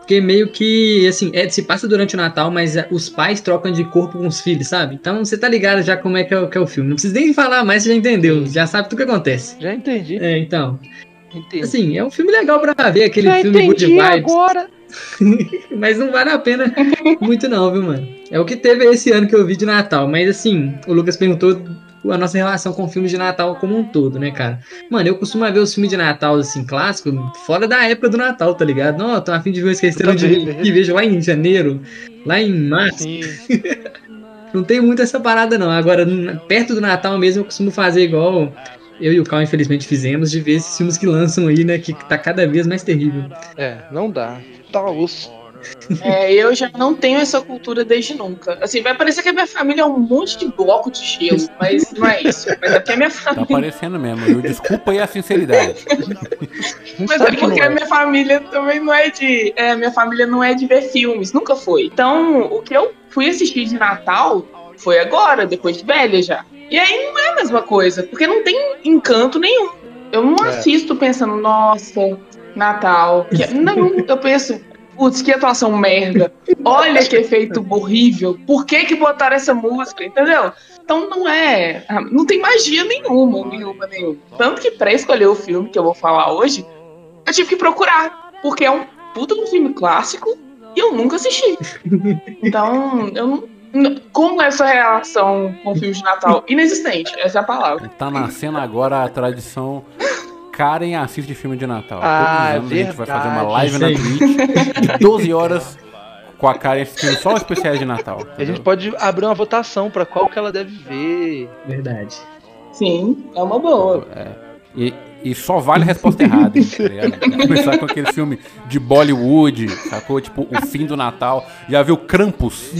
[0.05, 3.71] Porque meio que, assim, é, se passa durante o Natal, mas é, os pais trocam
[3.71, 4.93] de corpo com os filhos, sabe?
[4.93, 6.89] Então você tá ligado já como é que é, o- que é o filme.
[6.89, 8.45] Não precisa nem falar mais, você já entendeu.
[8.45, 9.55] Já sabe tudo que acontece.
[9.59, 10.17] Já entendi.
[10.23, 10.79] É, então.
[11.33, 11.63] entendi.
[11.63, 14.31] Assim, é um filme legal pra ver, aquele Já filme Good entendi Vibes.
[14.31, 14.67] agora.
[15.75, 16.71] Mas não vale a pena
[17.19, 18.07] muito não, viu, mano?
[18.29, 20.07] É o que teve esse ano que eu vi de Natal.
[20.07, 21.59] Mas assim, o Lucas perguntou
[22.11, 24.59] a nossa relação com filmes de Natal como um todo, né, cara?
[24.89, 27.11] Mano, eu costumo ver os filmes de Natal, assim, clássico,
[27.45, 28.97] fora da época do Natal, tá ligado?
[28.97, 31.21] Não, eu tô a fim de ver o Esqueceram de Mim, que vejo lá em
[31.21, 31.81] janeiro,
[32.25, 33.05] lá em março.
[34.53, 35.69] Não tem muito essa parada, não.
[35.69, 36.07] Agora,
[36.47, 38.53] perto do Natal mesmo, eu costumo fazer igual
[39.01, 41.77] eu e o Cal, infelizmente, fizemos, de ver esses filmes que lançam aí, né?
[41.77, 43.25] Que tá cada vez mais terrível.
[43.57, 44.39] É, não dá.
[44.71, 45.29] Tá osso.
[46.01, 48.57] É, eu já não tenho essa cultura desde nunca.
[48.61, 51.91] Assim, vai parecer que a minha família é um monte de bloco de gelo, mas
[51.93, 52.47] não é isso.
[52.61, 53.47] Mas é porque a minha Tá família.
[53.47, 54.41] parecendo mesmo, viu?
[54.41, 55.85] Desculpa aí a sinceridade.
[57.07, 59.53] Mas é porque a minha família também não é de.
[59.55, 61.83] É, a minha família não é de ver filmes, nunca foi.
[61.85, 64.45] Então, o que eu fui assistir de Natal
[64.77, 66.45] foi agora, depois de velha já.
[66.69, 69.69] E aí não é a mesma coisa, porque não tem encanto nenhum.
[70.11, 70.49] Eu não É.
[70.49, 72.17] assisto pensando, nossa,
[72.55, 73.27] Natal.
[73.35, 74.59] que- Não, eu penso,
[74.95, 76.33] putz, que atuação merda.
[76.63, 78.37] Olha que efeito horrível.
[78.45, 80.51] Por que que botaram essa música, entendeu?
[80.83, 81.85] Então não é.
[82.11, 84.17] Não tem magia nenhuma, nenhuma, nenhuma.
[84.37, 86.65] Tanto que pra escolher o filme que eu vou falar hoje,
[87.25, 88.31] eu tive que procurar.
[88.41, 90.37] Porque é um puta um filme clássico
[90.75, 91.57] e eu nunca assisti.
[92.43, 93.27] Então, eu
[93.73, 93.95] não.
[94.13, 96.45] Como é essa relação com filmes de Natal?
[96.47, 97.89] Inexistente, essa é a palavra.
[97.97, 99.83] Tá nascendo agora a tradição
[100.55, 101.99] Karen assiste filme de Natal.
[102.01, 105.77] Ah, Todos os anos a gente vai fazer uma live na Twitch de 12 horas
[106.37, 108.25] com a Karen assistindo só os especiais de Natal.
[108.37, 111.49] A gente pode abrir uma votação pra qual que ela deve ver.
[111.67, 112.15] Verdade.
[112.71, 114.07] Sim, é uma boa.
[114.75, 117.19] E, e só vale a resposta errada, hein, tá?
[117.47, 118.37] Começar com aquele filme
[118.67, 120.19] de Bollywood, sacou?
[120.19, 121.45] Tipo, o fim do Natal.
[121.69, 122.71] Já viu Krampus?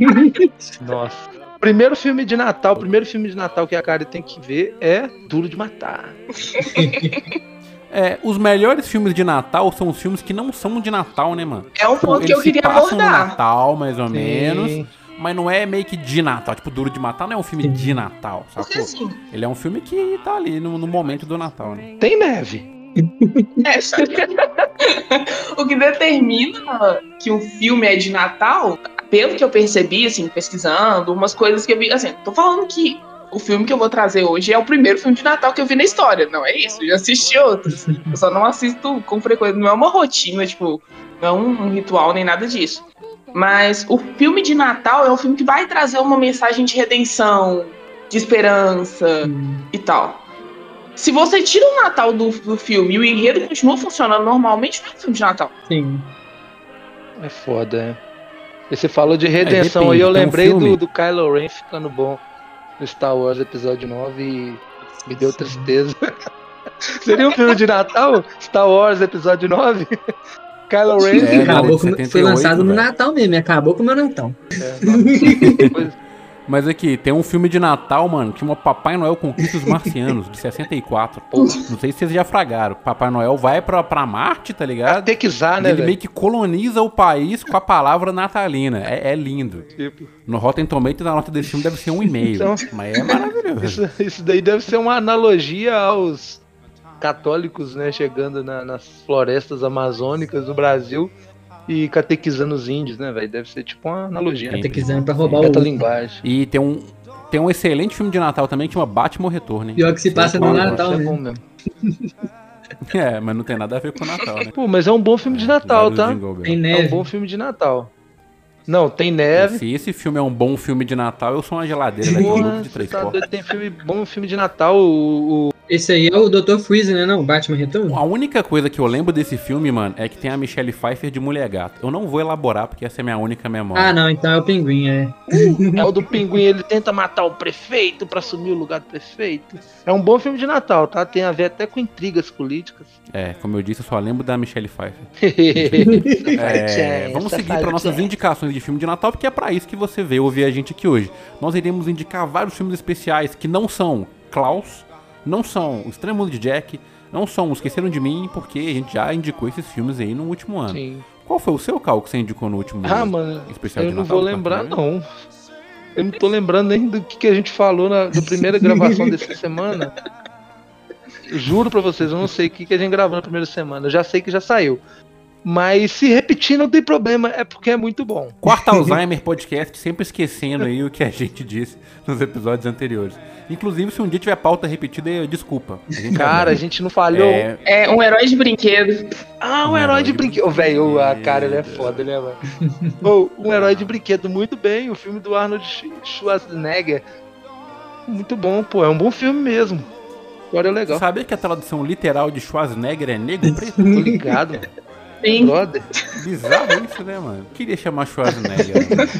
[0.82, 1.31] Nossa.
[1.62, 4.76] Primeiro filme de Natal, o primeiro filme de Natal que a Karen tem que ver
[4.80, 6.08] é Duro de Matar.
[7.94, 11.44] É, os melhores filmes de Natal são os filmes que não são de Natal, né,
[11.44, 11.66] mano?
[11.78, 13.28] É um Tipo, ponto que eu queria passam no abordar.
[13.28, 14.70] Natal, mais ou menos.
[14.70, 14.86] Sim.
[15.18, 16.54] Mas não é meio que de Natal.
[16.54, 18.82] Tipo, Duro de Matar não é um filme de Natal, Porque sacou?
[19.06, 21.96] assim, Ele é um filme que tá ali no, no momento do Natal, né?
[22.00, 22.64] Tem neve.
[23.62, 23.78] é,
[25.60, 28.78] o que determina que um filme é de Natal,
[29.12, 32.98] pelo que eu percebi, assim, pesquisando, umas coisas que eu vi, assim, tô falando que
[33.30, 35.66] o filme que eu vou trazer hoje é o primeiro filme de Natal que eu
[35.66, 36.82] vi na história, não é isso?
[36.82, 37.86] Eu já assisti outros.
[37.86, 40.80] Eu só não assisto com frequência, não é uma rotina, tipo,
[41.20, 42.82] não é um, um ritual nem nada disso.
[43.34, 47.66] Mas o filme de Natal é um filme que vai trazer uma mensagem de redenção,
[48.08, 49.30] de esperança
[49.74, 50.22] e tal.
[50.94, 54.92] Se você tira o Natal do, do filme e o enredo continua funcionando normalmente, não
[54.92, 55.52] é um filme de Natal.
[55.68, 56.00] Sim.
[57.22, 58.11] É foda, é.
[58.72, 61.90] E você falou de redenção aí, eu um lembrei filme- do, do Kylo Ren ficando
[61.90, 62.18] bom
[62.80, 64.58] no Star Wars Episódio 9 e
[65.06, 65.94] me deu tristeza.
[66.80, 68.24] Seria um filme de Natal?
[68.40, 69.86] Star Wars Episódio 9?
[70.70, 71.18] Kylo Ren.
[71.18, 72.82] É, acabou de com, foi 78, lançado no velho.
[72.86, 74.32] Natal mesmo, acabou com o meu Natal.
[74.50, 75.90] É,
[76.52, 80.30] Mas aqui, tem um filme de Natal, mano, que chama Papai Noel Conquista os Marcianos,
[80.30, 81.22] de 64.
[81.32, 81.46] Não
[81.78, 82.74] sei se vocês já fragaram.
[82.74, 84.96] Papai Noel vai pra, pra Marte, tá ligado?
[84.96, 85.86] Catequizar, né, ele velho?
[85.86, 88.82] meio que coloniza o país com a palavra natalina.
[88.84, 89.62] É, é lindo.
[89.62, 92.34] Tipo, No Rotten Tomatoes, a nota desse filme deve ser um e-mail.
[92.34, 93.64] Então- Mas é maravilhoso.
[93.64, 96.38] Isso, isso daí deve ser uma analogia aos
[97.00, 101.10] católicos, né, chegando na- nas florestas amazônicas do Brasil
[101.68, 103.28] e catequizando os índios, né, velho?
[103.28, 104.50] Deve ser tipo uma analogia.
[104.50, 104.56] Sim.
[104.56, 105.42] Catequizando pra roubar o.
[105.44, 106.20] Metalinguagem.
[106.24, 106.80] E tem um,
[107.30, 109.76] tem um excelente filme de Natal também que chama Batman Retorno, hein?
[109.76, 111.04] Pior que se passa no Natal, é né?
[111.04, 111.38] bom mesmo.
[112.94, 114.50] É, mas não tem nada a ver com o Natal, né?
[114.52, 116.42] Pô, mas é um bom filme de Natal, Vários tá?
[116.42, 116.88] Tem É um neve.
[116.88, 117.90] bom filme de Natal.
[118.66, 119.58] Não, tem neve.
[119.58, 122.42] Se esse filme é um bom filme de Natal, eu sou uma geladeira daqui Porra,
[122.42, 124.76] grupo de três tá tem filme bom filme de Natal.
[124.78, 126.58] O, o- Esse aí é o Dr.
[126.58, 127.06] Freeze, né?
[127.06, 127.96] Não, o Batman Retorno?
[127.96, 131.10] A única coisa que eu lembro desse filme, mano, é que tem a Michelle Pfeiffer
[131.10, 131.80] de mulher gato.
[131.82, 133.88] Eu não vou elaborar, porque essa é a minha única memória.
[133.88, 135.08] Ah, não, então é o Pinguim, é.
[135.76, 139.58] é o do pinguim, ele tenta matar o prefeito pra assumir o lugar do prefeito.
[139.86, 141.06] É um bom filme de Natal, tá?
[141.06, 142.86] Tem a ver até com intrigas políticas.
[143.12, 144.92] É, como eu disse, eu só lembro da Michelle Pfeiffer.
[146.42, 149.66] É, É, vamos seguir para nossas indicações de filme de Natal, porque é para isso
[149.66, 151.10] que você veio ouvir a gente aqui hoje.
[151.40, 154.84] Nós iremos indicar vários filmes especiais que não são Klaus,
[155.24, 156.78] não são O Estranho Mundo de Jack,
[157.12, 160.24] não são O Esqueceram de Mim, porque a gente já indicou esses filmes aí no
[160.24, 160.74] último ano.
[160.74, 161.02] Sim.
[161.26, 163.96] Qual foi o seu, Cal, que você indicou no último Ah, mano, especial eu de
[163.96, 164.92] não Natal vou do lembrar, Papai Noel?
[165.00, 165.06] não.
[165.94, 169.08] Eu não tô lembrando nem do que, que a gente falou na, na primeira gravação
[169.10, 169.92] dessa semana.
[171.30, 173.86] Juro pra vocês, eu não sei o que, que a gente gravou na primeira semana.
[173.86, 174.80] Eu já sei que já saiu.
[175.44, 178.30] Mas se repetir não tem problema, é porque é muito bom.
[178.40, 181.76] Quarta Alzheimer Podcast, sempre esquecendo aí o que a gente disse
[182.06, 183.14] nos episódios anteriores.
[183.50, 185.80] Inclusive, se um dia tiver pauta repetida, desculpa.
[185.88, 187.28] A gente Cara, a gente não falhou.
[187.28, 189.08] É, É um herói de brinquedo.
[189.40, 190.46] Ah, um Um herói herói de de brinquedo.
[190.46, 192.36] Ô, velho, a cara, ele é foda, né, mano?
[193.36, 194.90] Um herói de brinquedo, muito bem.
[194.90, 197.02] O filme do Arnold Sch- Schwarzenegger.
[198.06, 198.84] Muito bom, pô.
[198.84, 199.82] É um bom filme mesmo.
[200.50, 200.98] Agora é legal.
[200.98, 203.74] sabia que a tradução literal de Schwarzenegger é negro preto?
[203.76, 204.58] Tô ligado,
[205.24, 205.46] Sim.
[205.46, 205.82] brother.
[206.24, 207.46] Bizarro isso, né, mano?
[207.54, 208.76] Queria chamar Schwarzenegger.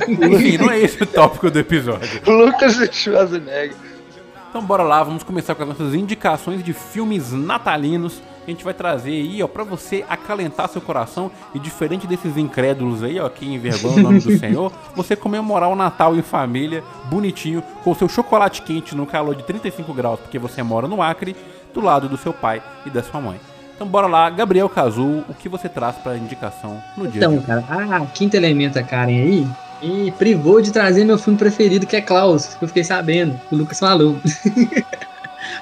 [0.08, 2.20] Enfim, não é esse o tópico do episódio.
[2.26, 3.76] Lucas Schwarzenegger.
[4.50, 8.20] Então bora lá, vamos começar com as nossas indicações de filmes natalinos.
[8.46, 13.02] A gente vai trazer aí, ó, pra você acalentar seu coração e diferente desses incrédulos
[13.02, 17.62] aí, ó, que envergonham o nome do Senhor, você comemorar o Natal em família, bonitinho,
[17.82, 21.34] com o seu chocolate quente no calor de 35 graus, porque você mora no Acre,
[21.72, 23.40] do lado do seu pai e da sua mãe.
[23.82, 27.64] Então bora lá, Gabriel Cazu, o que você traz pra indicação no dia Então, cara,
[27.68, 29.46] a quinta elemento, a Karen aí,
[29.82, 33.52] me privou de trazer meu filme preferido, que é Klaus, que eu fiquei sabendo, que
[33.56, 34.16] o Lucas falou.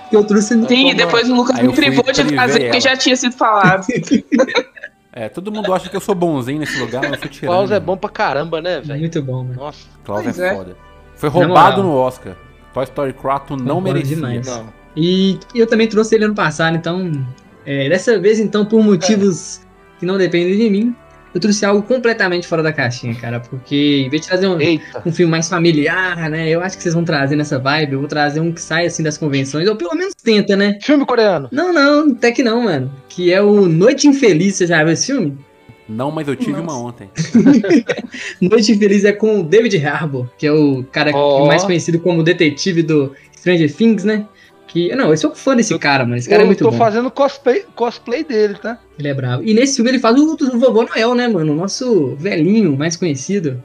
[0.03, 0.49] Porque eu trouxe.
[0.67, 3.87] Sim, e depois o Lucas Aí me privou de trazer, porque já tinha sido falado.
[5.13, 7.51] É, todo mundo acha que eu sou bonzinho nesse lugar, mas eu fui tirando.
[7.51, 9.01] Klaus é bom pra caramba, né, velho?
[9.01, 9.57] Muito bom, mano.
[9.57, 10.55] Nossa, Klaus é é.
[10.55, 10.77] foda.
[11.17, 12.37] Foi roubado no Oscar.
[12.73, 14.15] Toy Story 4 não merecia.
[14.15, 14.47] demais.
[14.47, 14.67] não.
[14.97, 17.11] E eu também trouxe ele ano passado, então.
[17.65, 19.61] É, dessa vez, então, por motivos
[19.99, 20.95] que não dependem de mim,
[21.33, 23.39] eu trouxe algo completamente fora da caixinha, cara.
[23.41, 24.59] Porque em vez de trazer um,
[25.07, 26.49] um filme mais familiar, né?
[26.49, 27.93] Eu acho que vocês vão trazer nessa vibe.
[27.93, 30.79] Eu vou trazer um que sai assim das convenções, ou pelo menos tenta, né?
[30.83, 31.49] Filme coreano.
[31.53, 32.91] Não, não, até que não, mano.
[33.09, 35.39] Que é o Noite Infeliz, você já viu esse filme?
[35.89, 36.63] Não, mas eu tive Nossa.
[36.63, 37.11] uma ontem.
[38.41, 41.47] Noite Infeliz é com o David Harbour, que é o cara Ó.
[41.47, 44.27] mais conhecido como detetive do Stranger Things, né?
[44.71, 46.17] Que, não, eu sou fã desse cara, mano.
[46.17, 46.79] Esse cara eu é muito tô bom.
[46.79, 48.79] fazendo cosplay, cosplay dele, tá?
[48.97, 49.43] Ele é bravo.
[49.43, 51.53] E nesse filme ele faz o, o vovô Noel, né, mano?
[51.53, 53.61] O nosso velhinho mais conhecido.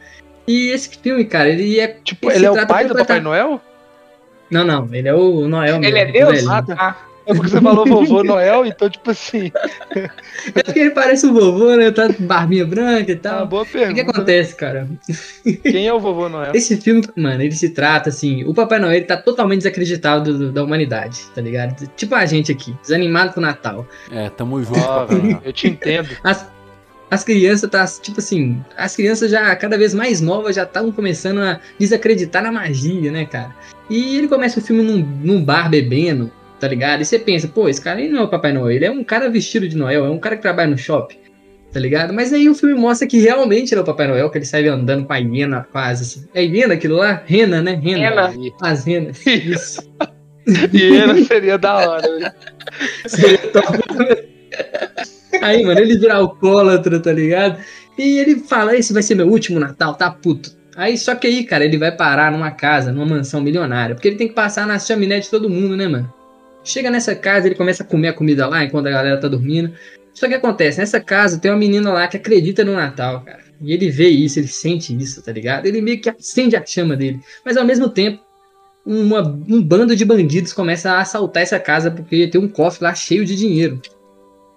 [0.48, 1.88] E esse filme, cara, ele é.
[2.04, 3.62] Tipo, Ele ele, é o pai do Papai Noel?
[4.50, 5.96] Não, não, ele é o Noel mesmo.
[5.96, 6.48] Ele é Deus?
[6.48, 6.98] Ah, tá.
[7.26, 9.52] É porque você falou vovô Noel, então, tipo assim,
[10.56, 11.90] É porque ele parece o vovô, né?
[11.92, 13.48] Tá com barbinha branca e uma tal.
[13.48, 13.94] boa O que, pergunta.
[13.96, 14.88] que acontece, cara?
[15.64, 16.52] Quem é o vovô Noel?
[16.54, 18.44] Esse filme, mano, ele se trata assim.
[18.44, 21.88] O Papai Noel ele tá totalmente desacreditado do- da humanidade, tá ligado?
[21.96, 23.88] Tipo a gente aqui, desanimado com o Natal.
[24.12, 25.42] É, tamo junto, Ó, Papai Noel.
[25.44, 26.10] eu te entendo.
[26.24, 26.48] As,
[27.10, 31.40] as crianças tá, tipo assim, as crianças já cada vez mais novas já estão começando
[31.40, 33.56] a desacreditar na magia, né, cara?
[33.90, 37.02] E ele começa o filme num, num bar bebendo, tá ligado?
[37.02, 39.04] E você pensa, pô, esse cara aí não é o Papai Noel, ele é um
[39.04, 41.18] cara vestido de Noel, é um cara que trabalha no shopping,
[41.72, 42.14] tá ligado?
[42.14, 44.68] Mas aí o filme mostra que realmente ele é o Papai Noel, que ele sai
[44.68, 46.28] andando com a hiena quase assim.
[46.34, 47.22] É hiena aquilo lá?
[47.26, 47.74] Rena, né?
[47.74, 48.28] Rena.
[48.28, 48.54] Rena.
[48.62, 49.24] As renas.
[49.28, 49.82] Isso.
[50.48, 52.20] Ele seria da hora.
[52.20, 52.34] né?
[53.08, 53.80] Seria top.
[55.42, 57.60] Aí, mano, ele vira alcoólatra, tá ligado?
[57.98, 60.52] E ele fala, esse vai ser meu último Natal, tá puto.
[60.76, 63.96] Aí, só que aí, cara, ele vai parar numa casa, numa mansão milionária.
[63.96, 66.14] Porque ele tem que passar na chaminé de todo mundo, né, mano?
[66.66, 69.72] Chega nessa casa, ele começa a comer a comida lá enquanto a galera tá dormindo.
[70.14, 73.44] Só que acontece, nessa casa tem uma menina lá que acredita no Natal, cara.
[73.62, 75.66] E ele vê isso, ele sente isso, tá ligado?
[75.66, 77.20] Ele meio que acende a chama dele.
[77.46, 78.20] Mas ao mesmo tempo,
[78.86, 82.96] uma- um bando de bandidos começa a assaltar essa casa porque tem um cofre lá
[82.96, 83.82] cheio de dinheiro.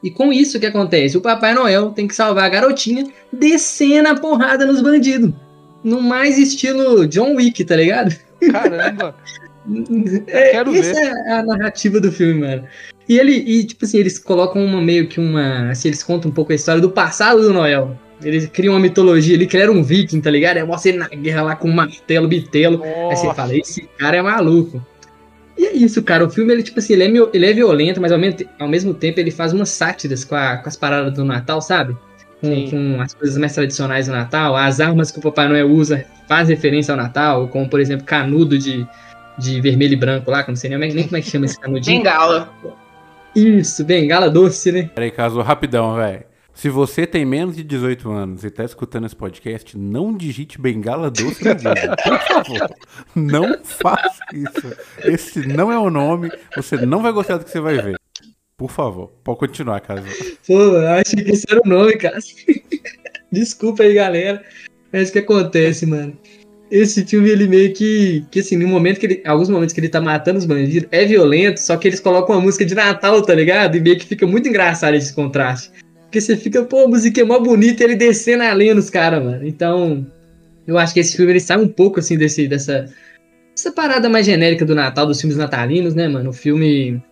[0.02, 1.16] E com isso o que acontece?
[1.16, 5.32] O Papai Noel tem que salvar a garotinha descendo a porrada nos bandidos.
[5.82, 8.14] No mais estilo John Wick, tá ligado?
[8.52, 9.14] Caramba.
[10.28, 11.12] É, quero essa ver.
[11.26, 12.64] é a narrativa do filme, mano.
[13.08, 15.70] E ele, e, tipo assim, eles colocam uma meio que uma.
[15.70, 17.98] Assim, eles contam um pouco a história do passado do Noel.
[18.22, 20.56] Eles criam uma mitologia ali que ele era um viking, tá ligado?
[20.56, 22.82] Aí mostra ele na guerra lá com um martelo, bitelo.
[22.82, 23.34] Aí você Nossa.
[23.34, 24.84] fala, esse cara é maluco.
[25.56, 26.24] E isso, cara.
[26.24, 28.92] O filme, ele, tipo assim, ele é, ele é violento, mas ao mesmo, ao mesmo
[28.94, 31.96] tempo ele faz umas sátiras com, a- com as paradas do Natal, sabe?
[32.40, 34.54] Com, com as coisas mais tradicionais do Natal.
[34.56, 38.58] As armas que o Papai Noel usa faz referência ao Natal, como, por exemplo, canudo
[38.58, 38.86] de,
[39.38, 41.46] de vermelho e branco lá, que eu não sei nem, nem como é que chama
[41.46, 41.98] esse canudinho.
[41.98, 42.52] Bengala.
[43.34, 44.90] Isso, bengala doce, né?
[44.94, 46.24] Peraí, Caso, rapidão, velho.
[46.58, 51.08] Se você tem menos de 18 anos e tá escutando esse podcast, não digite bengala
[51.08, 51.96] doce no Google.
[52.02, 52.76] Por favor.
[53.14, 54.76] Não faça isso.
[55.04, 56.32] Esse não é o nome.
[56.56, 57.96] Você não vai gostar do que você vai ver.
[58.56, 59.12] Por favor.
[59.22, 60.02] Pode continuar, Caso.
[60.48, 62.18] Pô, eu achei que esse era o nome, cara.
[63.30, 64.44] Desculpa aí, galera.
[64.92, 66.18] Mas o que acontece, mano?
[66.70, 68.24] Esse filme, ele meio que.
[68.30, 69.22] Que assim, no momento que ele.
[69.24, 72.42] Alguns momentos que ele tá matando os bandidos, é violento, só que eles colocam uma
[72.42, 73.76] música de Natal, tá ligado?
[73.76, 75.70] E meio que fica muito engraçado esse contraste.
[76.02, 79.22] Porque você fica, pô, a música é mó bonita ele descendo a lenha nos caras,
[79.22, 79.46] mano.
[79.46, 80.06] Então.
[80.66, 82.84] Eu acho que esse filme ele sai um pouco assim desse, dessa.
[83.56, 86.28] Essa parada mais genérica do Natal, dos filmes natalinos, né, mano?
[86.28, 87.02] O filme.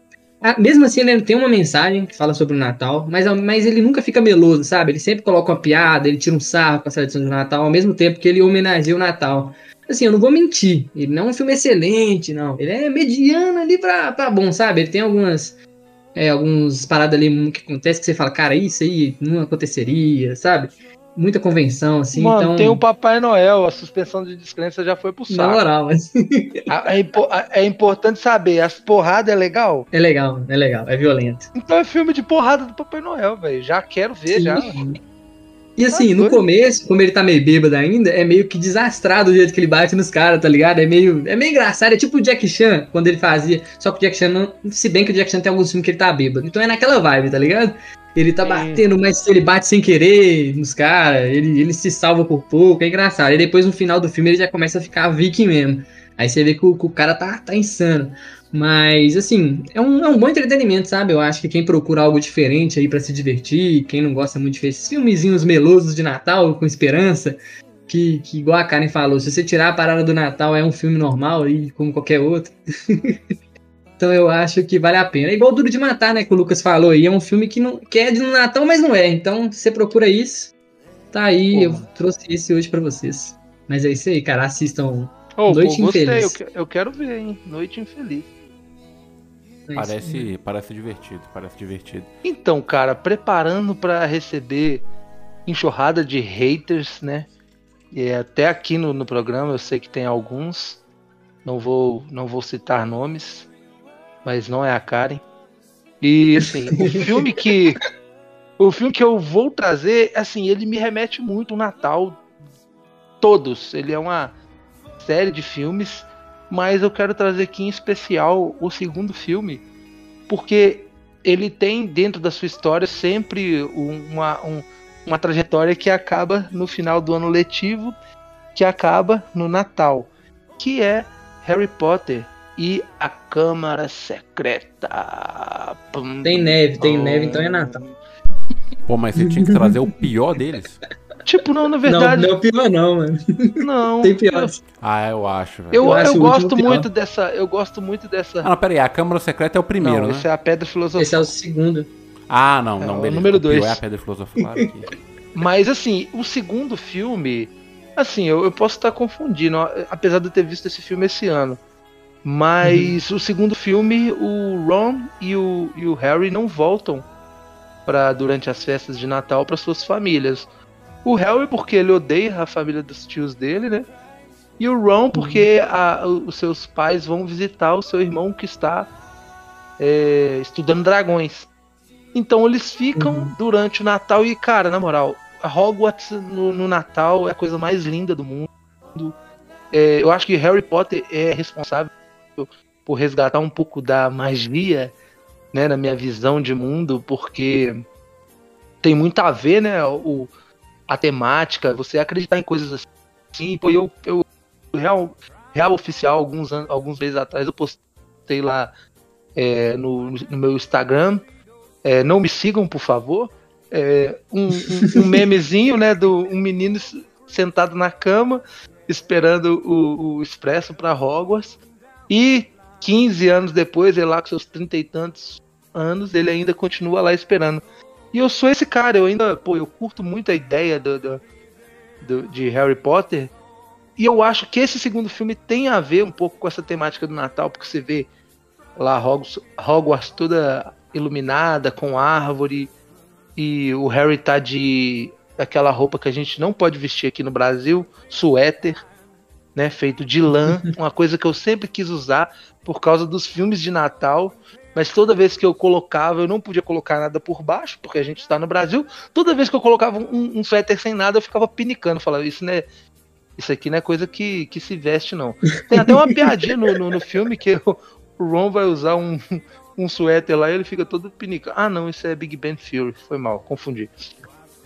[0.41, 3.81] Ah, mesmo assim, ele tem uma mensagem que fala sobre o Natal, mas, mas ele
[3.81, 4.93] nunca fica meloso, sabe?
[4.93, 7.71] Ele sempre coloca uma piada, ele tira um sarro com a tradição do Natal, ao
[7.71, 9.55] mesmo tempo que ele homenageia o Natal.
[9.89, 12.59] Assim, eu não vou mentir, ele não é um filme excelente, não.
[12.59, 14.83] Ele é mediano ali pra, pra bom, sabe?
[14.83, 15.57] Ele tem algumas.
[16.15, 20.71] É, alguns paradas ali que acontece que você fala, cara, isso aí não aconteceria, sabe?
[21.17, 22.57] Muita convenção, assim, Mano, então.
[22.57, 25.55] tem o Papai Noel, a suspensão de descrença já foi pro Na saco.
[25.55, 26.13] moral, mas
[26.69, 29.87] A- É, é importante saber, as porradas é legal?
[29.91, 31.47] é legal, é legal, é violento.
[31.55, 33.63] Então é filme de porrada do Papai Noel, velho.
[33.63, 34.59] Já quero ver, já.
[35.79, 39.31] E assim, Tá no começo, como ele tá meio bêbado ainda, é meio que desastrado
[39.31, 40.79] o jeito que ele bate nos caras, tá ligado?
[40.79, 43.61] É meio, é meio engraçado, é tipo o Jack Chan, quando ele fazia.
[43.79, 44.53] Só que o Jack Chan não.
[44.71, 46.47] Se bem que o Jack Chan tem alguns filmes que ele tá bêbado.
[46.47, 47.75] Então é naquela vibe, tá ligado?
[48.17, 48.49] Ele tá Sim.
[48.49, 52.89] batendo, mas ele bate sem querer nos caras, ele, ele se salva por pouco, é
[52.89, 53.35] engraçado.
[53.35, 55.85] E depois no final do filme ele já começa a ficar viking mesmo.
[56.17, 58.11] Aí você vê que o, que o cara tá, tá insano.
[58.51, 61.13] Mas, assim, é um, é um bom entretenimento, sabe?
[61.13, 64.55] Eu acho que quem procura algo diferente aí pra se divertir, quem não gosta muito
[64.55, 67.37] de ver esses filmezinhos melosos de Natal com esperança,
[67.87, 70.73] que, que igual a Karen falou, se você tirar a parada do Natal é um
[70.73, 72.53] filme normal aí, como qualquer outro.
[73.97, 75.29] então eu acho que vale a pena.
[75.31, 77.59] É igual Duro de Matar, né, que o Lucas falou aí, é um filme que,
[77.61, 79.07] não, que é de Natal, mas não é.
[79.09, 80.55] Então, você procura isso,
[81.11, 81.63] tá aí, Pô.
[81.65, 83.39] eu trouxe esse hoje pra vocês.
[83.69, 85.09] Mas é isso aí, cara, assistam.
[85.37, 86.37] Ô, Noite pô, gostei, Infeliz.
[86.37, 87.39] que- eu quero ver, hein?
[87.47, 88.23] Noite Infeliz.
[89.69, 89.75] É.
[89.75, 92.05] Parece, parece divertido, parece divertido.
[92.23, 94.81] Então, cara, preparando pra receber
[95.47, 97.27] enxurrada de haters, né?
[97.93, 100.85] E até aqui no, no programa eu sei que tem alguns.
[101.45, 103.49] Não vou, não vou citar nomes,
[104.27, 105.21] mas não é a Karen.
[106.03, 107.77] E assim, o filme que
[108.59, 112.21] o filme que eu vou trazer, assim, ele me remete muito ao Natal
[113.21, 113.73] todos.
[113.73, 114.33] Ele é uma
[114.99, 116.05] série de filmes,
[116.51, 119.61] mas eu quero trazer aqui em especial o segundo filme,
[120.29, 120.87] porque
[121.23, 124.63] ele tem dentro da sua história sempre um- uma, um-
[125.07, 127.95] uma trajetória que acaba no final do ano letivo,
[128.55, 130.09] que acaba no Natal,
[130.59, 131.05] que é
[131.45, 132.25] Harry Potter
[132.59, 134.89] e a Câmara Secreta.
[135.93, 137.05] Pum, Tem neve, tem pum.
[137.05, 137.83] neve, então é Natal.
[138.87, 140.79] Pô, mas você tinha que trazer o pior deles.
[141.25, 143.19] Tipo, não, na Não, verdade, não é o pior não, mano.
[143.57, 144.01] não.
[144.03, 144.63] Tem piores.
[144.81, 145.75] Ah, eu acho, velho.
[145.75, 146.69] Eu, Eu eu, acho o gosto último pior.
[146.69, 147.23] muito dessa.
[147.31, 148.41] Eu gosto muito dessa.
[148.41, 148.79] Ah, não, pera aí.
[148.79, 150.13] A Câmara Secreta é o primeiro, não, né?
[150.13, 151.03] esse é a Pedra Filosofal.
[151.03, 151.85] Esse é o segundo.
[152.29, 153.17] Ah, não, É, não, o beleza.
[153.17, 153.65] número pior dois.
[153.65, 154.73] É a Pedra Filosofal aqui.
[155.35, 157.49] Mas assim, o segundo filme,
[157.97, 159.59] assim, eu, eu posso estar confundindo,
[159.91, 161.59] apesar de eu ter visto esse filme esse ano.
[162.29, 167.05] Mas o segundo filme, o Ron e o, e o Harry não voltam
[167.85, 170.49] para durante as festas de Natal para suas famílias.
[171.05, 173.85] O Harry porque ele odeia a família dos tios dele, né?
[174.59, 178.89] E o Ron porque a- os seus pais vão visitar o seu irmão que está
[179.79, 181.47] é, estudando dragões.
[182.13, 187.31] Então eles ficam durante o Natal e, cara, na moral, Hogwarts no, no Natal é
[187.31, 189.15] a coisa mais linda do mundo.
[189.73, 191.93] É, eu acho que Harry Potter é responsável
[192.85, 194.93] por resgatar um pouco da magia,
[195.53, 197.75] né, na minha visão de mundo, porque
[198.83, 200.29] tem muito a ver, né, o,
[200.87, 202.73] a temática, você acreditar em coisas
[203.33, 203.59] assim.
[203.59, 204.25] Pô, eu, eu
[204.75, 205.17] real,
[205.53, 208.73] real oficial, alguns, anos, alguns meses atrás, eu postei lá
[209.35, 211.21] é, no, no meu Instagram.
[211.83, 213.31] É, não me sigam, por favor.
[213.71, 216.79] É, um, um- um memezinho, né, do um menino
[217.27, 218.43] sentado na cama
[218.89, 221.59] esperando o, o expresso para Hogwarts.
[222.09, 222.47] E
[222.81, 225.41] 15 anos depois, ele lá com seus trinta e tantos
[225.75, 227.63] anos, ele ainda continua lá esperando.
[228.13, 231.21] E eu sou esse cara, eu ainda, pô, eu curto muito a ideia do, do-
[232.03, 233.29] do- de Harry Potter.
[233.99, 237.07] E eu acho que esse segundo filme tem a ver um pouco com essa temática
[237.07, 238.07] do Natal, porque você vê
[238.79, 242.69] lá Hogwarts, Hogwarts toda iluminada, com árvore,
[243.37, 247.31] e o Harry tá de aquela roupa que a gente não pode vestir aqui no
[247.31, 248.83] Brasil, suéter,
[249.57, 253.59] né, feito de lã, uma coisa que eu sempre quis usar por causa dos filmes
[253.59, 254.35] de Natal,
[254.75, 258.03] mas toda vez que eu colocava, eu não podia colocar nada por baixo, porque a
[258.03, 258.87] gente está no Brasil.
[259.15, 262.45] Toda vez que eu colocava um, um suéter sem nada, eu ficava pinicando, falava, isso
[262.45, 262.67] não é,
[263.39, 265.35] isso aqui não é coisa que, que se veste, não.
[265.71, 267.75] Tem até uma piadinha no, no, no filme que o,
[268.19, 269.19] Ron vai usar um,
[269.79, 271.57] um suéter lá e ele fica todo pinicando.
[271.59, 272.95] Ah, não, isso é Big Bang Theory.
[273.09, 273.89] Foi mal, confundi.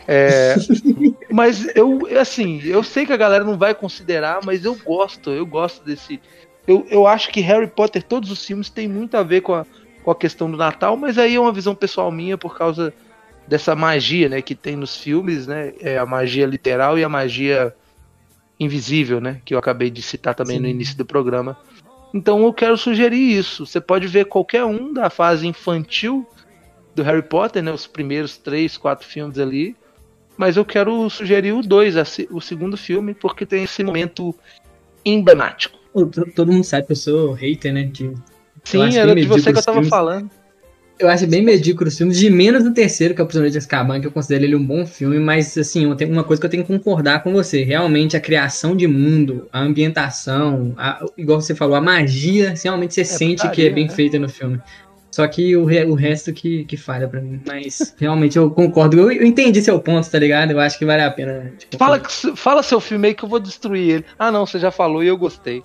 [0.08, 0.56] É,
[1.30, 5.46] mas eu, assim, eu sei que a galera não vai considerar, mas eu gosto, eu
[5.46, 6.20] gosto desse.
[6.66, 9.66] Eu, eu acho que Harry Potter, todos os filmes, tem muito a ver com a,
[10.02, 12.92] com a questão do Natal, mas aí é uma visão pessoal minha por causa
[13.46, 17.74] dessa magia, né, que tem nos filmes, né, é a magia literal e a magia
[18.58, 20.62] invisível, né, que eu acabei de citar também Sim.
[20.62, 21.56] no início do programa.
[22.14, 23.66] Então eu quero sugerir isso.
[23.66, 26.26] Você pode ver qualquer um da fase infantil
[26.94, 29.76] do Harry Potter, né, os primeiros três, quatro filmes ali,
[30.40, 34.34] mas eu quero sugerir o dois, a se- o segundo filme, porque tem esse momento
[35.04, 35.78] emblemático.
[36.34, 37.82] Todo mundo sabe que eu sou hater, né?
[37.84, 38.14] De,
[38.64, 39.90] Sim, era de você que eu tava filmes.
[39.90, 40.30] falando.
[40.98, 43.58] eu acho bem medíocre os filmes, de menos no terceiro, que é o Prisioneiro de
[43.58, 46.62] Azkaban, que eu considero ele um bom filme, mas assim, uma coisa que eu tenho
[46.62, 47.62] que concordar com você.
[47.64, 53.04] Realmente, a criação de mundo, a ambientação, a- igual você falou, a magia, realmente você
[53.04, 53.94] sente que é putaria, bem né?
[53.94, 54.60] feita no filme.
[55.10, 57.40] Só que o, re- o resto que, que falha pra mim.
[57.46, 58.98] Mas realmente eu concordo.
[58.98, 60.52] Eu, eu entendi seu ponto, tá ligado?
[60.52, 61.52] Eu acho que vale a pena.
[61.58, 64.04] tipo, Fala, que- fala seu filme aí que eu vou destruir ele.
[64.18, 65.62] Ah, não, você já falou e eu gostei.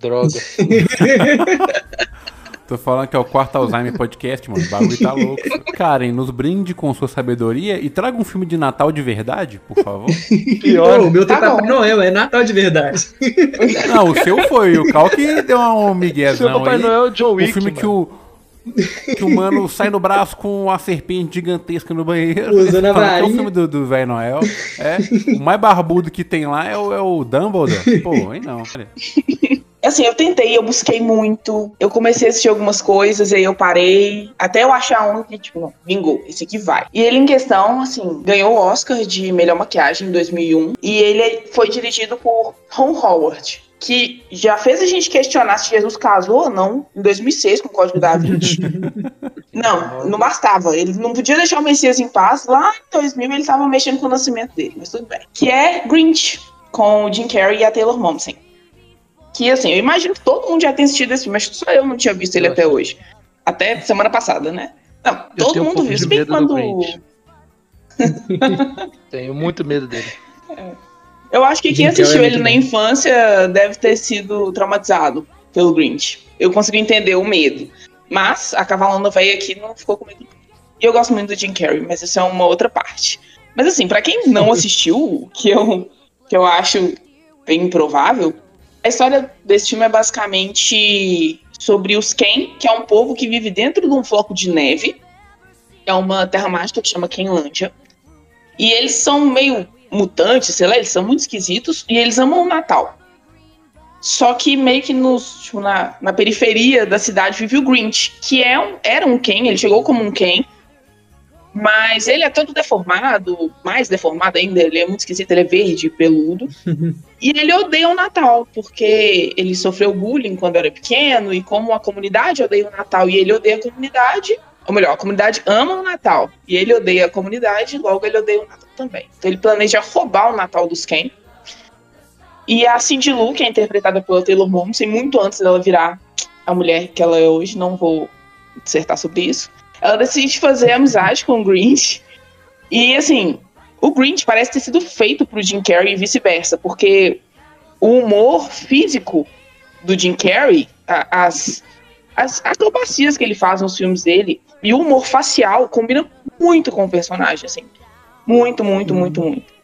[0.00, 0.28] Droga.
[2.66, 4.64] Tô falando que é o quarto Alzheimer Podcast, mano.
[4.64, 5.42] O bagulho tá louco.
[5.74, 9.80] Karen, nos brinde com sua sabedoria e traga um filme de Natal de verdade, por
[9.84, 10.08] favor.
[10.60, 10.98] Pior.
[11.02, 11.68] O meu tem Tá Papai.
[11.68, 13.06] Noel, é Natal de verdade.
[13.86, 14.76] Não, o seu foi.
[14.78, 16.82] O Cal que deu um Seu miguezão Papai aí.
[16.82, 17.52] Noel é o John O Wick.
[17.52, 18.00] filme que mano.
[18.12, 18.25] o.
[19.16, 22.56] Que o mano sai no braço com a serpente gigantesca no banheiro.
[22.56, 23.34] Usando a que É o varinha.
[23.34, 24.40] filme do, do Velho Noel.
[24.78, 24.98] É.
[25.36, 28.00] O mais barbudo que tem lá é o, é o Dumbledore.
[28.00, 28.62] Pô, aí não.
[29.84, 31.70] Assim, eu tentei, eu busquei muito.
[31.78, 34.30] Eu comecei a assistir algumas coisas, aí eu parei.
[34.36, 36.86] Até eu achar um que, tipo, não, vingou, esse aqui vai.
[36.92, 40.72] E ele, em questão, assim, ganhou o Oscar de melhor maquiagem em 2001.
[40.82, 43.62] E ele foi dirigido por Ron Howard.
[43.78, 47.72] Que já fez a gente questionar se Jesus casou ou não em 2006 com o
[47.72, 48.58] Código da Vinci.
[49.52, 50.76] não, não bastava.
[50.76, 52.46] Ele não podia deixar o Messias em paz.
[52.46, 55.20] Lá em 2000 ele tava mexendo com o nascimento dele, mas tudo bem.
[55.34, 56.40] Que é Grinch,
[56.72, 58.36] com o Jim Carrey e a Taylor Momsen.
[59.34, 61.86] Que assim, eu imagino que todo mundo já tenha assistido esse filme, mas só eu
[61.86, 62.72] não tinha visto ele Eu até acho.
[62.72, 62.98] hoje.
[63.44, 64.72] Até semana passada, né?
[65.04, 65.98] Não, Eu todo um mundo pouco viu.
[65.98, 66.56] Se bem que quando.
[69.10, 70.10] Tenho muito medo dele.
[71.30, 72.56] Eu acho que quem assistiu ele na bom.
[72.56, 76.26] infância deve ter sido traumatizado pelo Grinch.
[76.38, 77.70] Eu consegui entender o medo.
[78.08, 80.26] Mas a cavalona velha aqui não ficou com medo.
[80.80, 83.18] E eu gosto muito do Jim Carrey, mas isso é uma outra parte.
[83.54, 85.90] Mas assim, pra quem não assistiu, que eu,
[86.28, 86.94] que eu acho
[87.44, 88.34] bem improvável,
[88.84, 93.50] a história desse filme é basicamente sobre os Ken, que é um povo que vive
[93.50, 95.00] dentro de um floco de neve.
[95.84, 97.72] É uma terra mágica que chama Kenlândia.
[98.58, 102.48] E eles são meio mutantes, sei lá, eles são muito esquisitos e eles amam o
[102.48, 102.98] Natal.
[104.00, 108.42] Só que meio que nos, tipo, na, na periferia da cidade vive o Grinch, que
[108.42, 110.44] é um, era um Ken, ele chegou como um Ken,
[111.52, 115.88] mas ele é todo deformado, mais deformado ainda, ele é muito esquisito, ele é verde,
[115.88, 116.46] peludo.
[117.20, 121.80] e ele odeia o Natal, porque ele sofreu bullying quando era pequeno, e como a
[121.80, 125.82] comunidade odeia o Natal e ele odeia a comunidade, ou melhor, a comunidade ama o
[125.82, 129.08] Natal e ele odeia a comunidade, logo ele odeia o Natal também.
[129.18, 131.10] Então ele planeja roubar o Natal dos Ken.
[132.48, 136.00] E a Cindy Lou, que é interpretada pela Taylor Momsen, muito antes dela virar
[136.44, 138.08] a mulher que ela é hoje, não vou
[138.62, 139.50] dissertar sobre isso.
[139.80, 142.02] Ela decide fazer amizade com o Grinch.
[142.70, 143.38] E assim,
[143.80, 147.20] o Grinch parece ter sido feito pro Jim Carrey e vice-versa, porque
[147.80, 149.26] o humor físico
[149.82, 151.62] do Jim Carrey, as,
[152.16, 156.04] as acrobacias que ele faz nos filmes dele e o humor facial combina
[156.40, 157.62] muito com o personagem, assim.
[158.26, 159.54] Muito, muito, muito, muito.